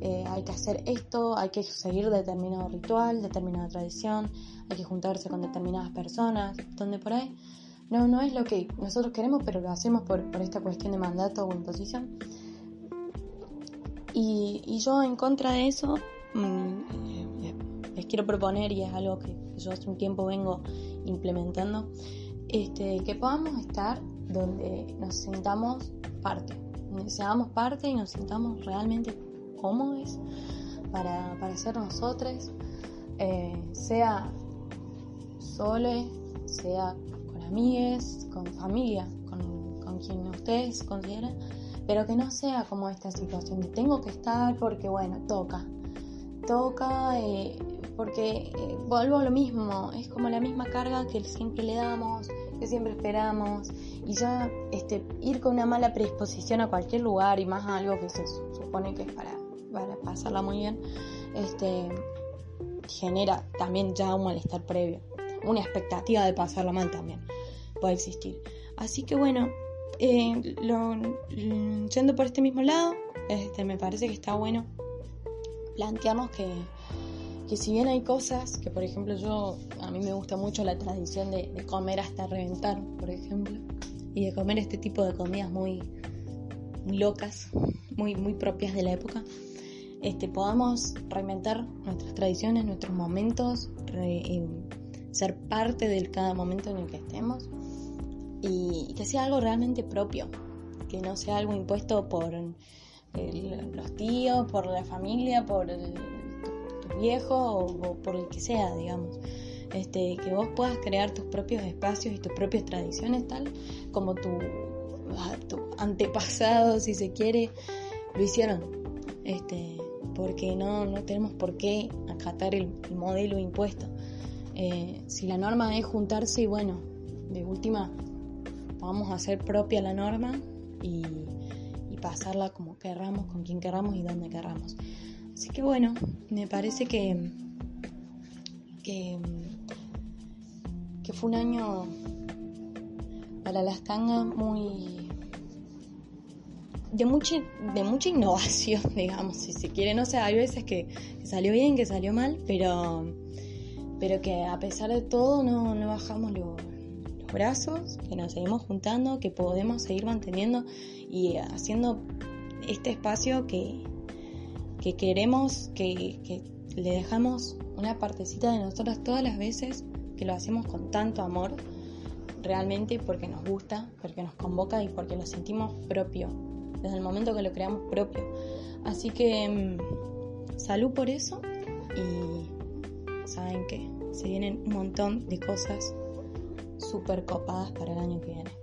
eh, 0.00 0.24
hay 0.28 0.42
que 0.42 0.52
hacer 0.52 0.82
esto, 0.86 1.36
hay 1.36 1.50
que 1.50 1.62
seguir 1.62 2.10
determinado 2.10 2.68
ritual, 2.68 3.22
determinada 3.22 3.68
tradición, 3.68 4.30
hay 4.68 4.76
que 4.76 4.84
juntarse 4.84 5.28
con 5.28 5.42
determinadas 5.42 5.90
personas, 5.90 6.56
donde 6.76 6.98
por 6.98 7.12
ahí 7.12 7.36
no, 7.90 8.08
no 8.08 8.20
es 8.20 8.32
lo 8.34 8.44
que 8.44 8.68
nosotros 8.78 9.12
queremos, 9.12 9.42
pero 9.44 9.60
lo 9.60 9.70
hacemos 9.70 10.02
por, 10.02 10.30
por 10.30 10.40
esta 10.40 10.60
cuestión 10.60 10.92
de 10.92 10.98
mandato 10.98 11.46
o 11.46 11.52
imposición. 11.52 12.18
Y, 14.12 14.62
y 14.66 14.80
yo 14.80 15.02
en 15.02 15.16
contra 15.16 15.52
de 15.52 15.68
eso 15.68 15.94
Mm, 16.34 16.84
les 17.96 18.06
quiero 18.06 18.26
proponer, 18.26 18.72
y 18.72 18.82
es 18.82 18.92
algo 18.92 19.18
que 19.18 19.36
yo 19.56 19.72
hace 19.72 19.88
un 19.88 19.96
tiempo 19.96 20.24
vengo 20.26 20.60
implementando, 21.04 21.90
este, 22.48 23.02
que 23.04 23.14
podamos 23.14 23.58
estar 23.60 24.00
donde 24.28 24.94
nos 25.00 25.16
sintamos 25.16 25.92
parte, 26.22 26.54
donde 26.90 27.10
seamos 27.10 27.48
parte 27.48 27.88
y 27.88 27.94
nos 27.94 28.10
sintamos 28.10 28.64
realmente 28.64 29.12
cómodos 29.60 30.18
para, 30.92 31.36
para 31.40 31.56
ser 31.56 31.76
nosotros, 31.76 32.50
eh, 33.18 33.62
sea 33.72 34.30
sole, 35.38 36.08
sea 36.46 36.94
con 37.32 37.42
amigues, 37.42 38.26
con 38.32 38.46
familia, 38.46 39.06
con, 39.28 39.80
con 39.84 39.98
quien 39.98 40.26
ustedes 40.28 40.82
consideren, 40.84 41.36
pero 41.86 42.06
que 42.06 42.16
no 42.16 42.30
sea 42.30 42.64
como 42.68 42.88
esta 42.88 43.10
situación 43.10 43.60
de 43.60 43.68
tengo 43.68 44.00
que 44.00 44.10
estar 44.10 44.56
porque 44.56 44.88
bueno, 44.88 45.18
toca, 45.26 45.64
toca, 46.46 47.18
eh, 47.20 47.56
porque 47.96 48.50
eh, 48.56 48.78
vuelvo 48.88 49.16
a 49.16 49.24
lo 49.24 49.30
mismo, 49.30 49.90
es 49.92 50.08
como 50.08 50.28
la 50.28 50.40
misma 50.40 50.64
carga 50.64 51.06
que 51.06 51.22
siempre 51.22 51.64
le 51.64 51.74
damos, 51.74 52.28
que 52.58 52.66
siempre 52.66 52.92
esperamos, 52.92 53.68
y 54.06 54.14
ya 54.14 54.50
este, 54.72 55.04
ir 55.20 55.40
con 55.40 55.54
una 55.54 55.66
mala 55.66 55.92
predisposición 55.92 56.60
a 56.60 56.68
cualquier 56.68 57.02
lugar 57.02 57.38
y 57.40 57.46
más 57.46 57.66
algo 57.66 57.98
que 58.00 58.08
se 58.08 58.26
supone 58.26 58.94
que 58.94 59.02
es 59.02 59.12
para, 59.12 59.39
para 59.72 59.96
pasarla 59.96 60.42
muy 60.42 60.58
bien, 60.58 60.80
este, 61.34 61.88
genera 62.88 63.46
también 63.58 63.94
ya 63.94 64.14
un 64.14 64.24
malestar 64.24 64.64
previo, 64.66 65.00
una 65.44 65.60
expectativa 65.60 66.24
de 66.24 66.32
pasarla 66.32 66.72
mal 66.72 66.90
también 66.90 67.20
puede 67.80 67.94
existir. 67.94 68.40
Así 68.76 69.02
que 69.02 69.16
bueno, 69.16 69.48
eh, 69.98 70.56
yendo 71.92 72.14
por 72.14 72.26
este 72.26 72.40
mismo 72.40 72.62
lado, 72.62 72.94
este, 73.28 73.64
me 73.64 73.76
parece 73.76 74.06
que 74.06 74.14
está 74.14 74.34
bueno 74.34 74.66
plantearnos 75.76 76.30
que, 76.30 76.46
que 77.48 77.56
si 77.56 77.72
bien 77.72 77.88
hay 77.88 78.02
cosas 78.02 78.58
que, 78.58 78.70
por 78.70 78.82
ejemplo, 78.82 79.14
yo, 79.16 79.58
a 79.80 79.90
mí 79.90 79.98
me 80.00 80.12
gusta 80.12 80.36
mucho 80.36 80.62
la 80.64 80.78
tradición 80.78 81.30
de, 81.30 81.50
comer 81.66 82.00
hasta 82.00 82.26
reventar, 82.26 82.80
por 82.98 83.10
ejemplo, 83.10 83.56
y 84.14 84.26
de 84.26 84.34
comer 84.34 84.58
este 84.58 84.78
tipo 84.78 85.04
de 85.04 85.14
comidas 85.14 85.50
muy, 85.50 85.82
muy 86.84 86.98
locas, 86.98 87.48
muy, 87.96 88.14
muy 88.14 88.34
propias 88.34 88.74
de 88.74 88.82
la 88.82 88.92
época, 88.92 89.22
este, 90.02 90.28
podamos 90.28 90.94
reinventar 91.08 91.66
nuestras 91.84 92.14
tradiciones, 92.14 92.64
nuestros 92.64 92.94
momentos, 92.94 93.70
eh, 93.94 94.46
ser 95.10 95.36
parte 95.48 95.88
de 95.88 96.10
cada 96.10 96.34
momento 96.34 96.70
en 96.70 96.78
el 96.78 96.86
que 96.86 96.96
estemos 96.96 97.48
y 98.42 98.94
que 98.94 99.04
sea 99.04 99.24
algo 99.24 99.40
realmente 99.40 99.82
propio, 99.82 100.28
que 100.88 101.00
no 101.00 101.16
sea 101.16 101.36
algo 101.36 101.54
impuesto 101.54 102.08
por 102.08 102.32
los 102.32 103.96
tíos, 103.96 104.50
por 104.50 104.66
la 104.66 104.84
familia, 104.84 105.44
por 105.44 105.68
el, 105.68 105.92
tu, 105.92 106.98
viejo 106.98 107.36
o, 107.36 107.94
por 107.96 108.16
el 108.16 108.28
que 108.28 108.40
sea, 108.40 108.74
digamos. 108.76 109.18
Este, 109.74 110.16
que 110.16 110.34
vos 110.34 110.48
puedas 110.56 110.76
crear 110.78 111.12
tus 111.12 111.26
propios 111.26 111.62
espacios 111.62 112.14
y 112.14 112.18
tus 112.18 112.32
propias 112.32 112.64
tradiciones, 112.64 113.28
tal 113.28 113.52
como 113.92 114.14
tu, 114.14 114.30
ah, 115.16 115.36
tu 115.48 115.58
antepasado, 115.78 116.80
si 116.80 116.94
se 116.94 117.12
quiere, 117.12 117.50
lo 118.14 118.22
hicieron. 118.22 118.64
Este, 119.22 119.79
porque 120.20 120.54
no, 120.54 120.84
no 120.84 121.02
tenemos 121.04 121.32
por 121.32 121.56
qué 121.56 121.88
acatar 122.10 122.54
el, 122.54 122.68
modelo 122.94 123.38
impuesto. 123.38 123.86
Eh, 124.54 125.02
si 125.06 125.26
la 125.26 125.38
norma 125.38 125.78
es 125.78 125.86
juntarse, 125.86 126.42
y 126.42 126.46
bueno, 126.46 126.78
de 127.30 127.42
última, 127.42 127.90
vamos 128.80 129.08
a 129.10 129.14
hacer 129.14 129.38
propia 129.38 129.80
la 129.80 129.94
norma 129.94 130.38
y, 130.82 131.02
pasarla 132.02 132.48
como 132.48 132.78
querramos, 132.78 133.26
con 133.26 133.42
quien 133.42 133.60
querramos 133.60 133.94
y 133.94 134.00
donde 134.00 134.30
querramos. 134.30 134.74
Así 135.34 135.50
que 135.50 135.60
bueno, 135.60 135.92
me 136.30 136.46
parece 136.46 136.86
que, 136.86 137.30
que, 138.82 139.18
fue 141.12 141.28
un 141.28 141.34
año 141.34 141.84
para 143.44 143.60
las 143.60 143.82
tangas 143.82 144.24
muy 144.24 144.99
de 146.92 147.04
mucha, 147.04 147.36
de 147.74 147.84
mucha 147.84 148.08
innovación, 148.08 148.82
digamos, 148.94 149.36
si 149.36 149.52
se 149.52 149.70
quiere. 149.70 149.94
No 149.94 150.06
sé, 150.06 150.18
hay 150.18 150.34
veces 150.34 150.64
que, 150.64 150.88
salió 151.24 151.52
bien, 151.52 151.76
que 151.76 151.86
salió 151.86 152.12
mal, 152.12 152.38
pero, 152.46 153.12
pero 153.98 154.20
que 154.20 154.44
a 154.44 154.58
pesar 154.58 154.90
de 154.90 155.02
todo 155.02 155.42
no, 155.42 155.74
no 155.74 155.86
bajamos 155.88 156.32
los 156.32 156.56
brazos, 157.32 157.98
que 158.08 158.16
nos 158.16 158.32
seguimos 158.32 158.62
juntando, 158.62 159.20
que 159.20 159.30
podemos 159.30 159.82
seguir 159.82 160.04
manteniendo 160.04 160.64
y 161.08 161.36
haciendo 161.36 162.02
este 162.68 162.90
espacio 162.90 163.46
que, 163.46 163.82
que 164.80 164.94
queremos, 164.94 165.70
que, 165.74 166.42
le 166.76 166.92
dejamos 166.92 167.56
una 167.76 167.98
partecita 167.98 168.52
de 168.52 168.60
nosotras 168.60 169.02
todas 169.02 169.24
las 169.24 169.36
veces 169.36 169.84
que 170.16 170.24
lo 170.24 170.32
hacemos 170.32 170.66
con 170.66 170.90
tanto 170.92 171.22
amor, 171.22 171.56
realmente 172.42 172.98
porque 172.98 173.26
nos 173.26 173.44
gusta, 173.44 173.90
porque 174.00 174.22
nos 174.22 174.34
convoca 174.34 174.82
y 174.82 174.88
porque 174.88 175.16
lo 175.16 175.26
sentimos 175.26 175.74
propio, 175.88 176.28
desde 176.82 176.96
el 176.96 177.02
momento 177.02 177.34
que 177.34 177.42
lo 177.42 177.52
creamos 177.52 177.82
propio. 177.90 178.22
Así 178.84 179.10
que 179.10 179.48
mm, 179.48 180.58
salud 180.58 180.92
por 180.92 181.10
eso 181.10 181.40
y 181.96 182.48
saben 183.26 183.66
que 183.66 183.88
se 184.12 184.28
vienen 184.28 184.62
un 184.66 184.72
montón 184.72 185.28
de 185.28 185.38
cosas 185.38 185.94
súper 186.78 187.24
copadas 187.24 187.72
para 187.72 187.92
el 187.92 187.98
año 187.98 188.20
que 188.20 188.32
viene. 188.32 188.59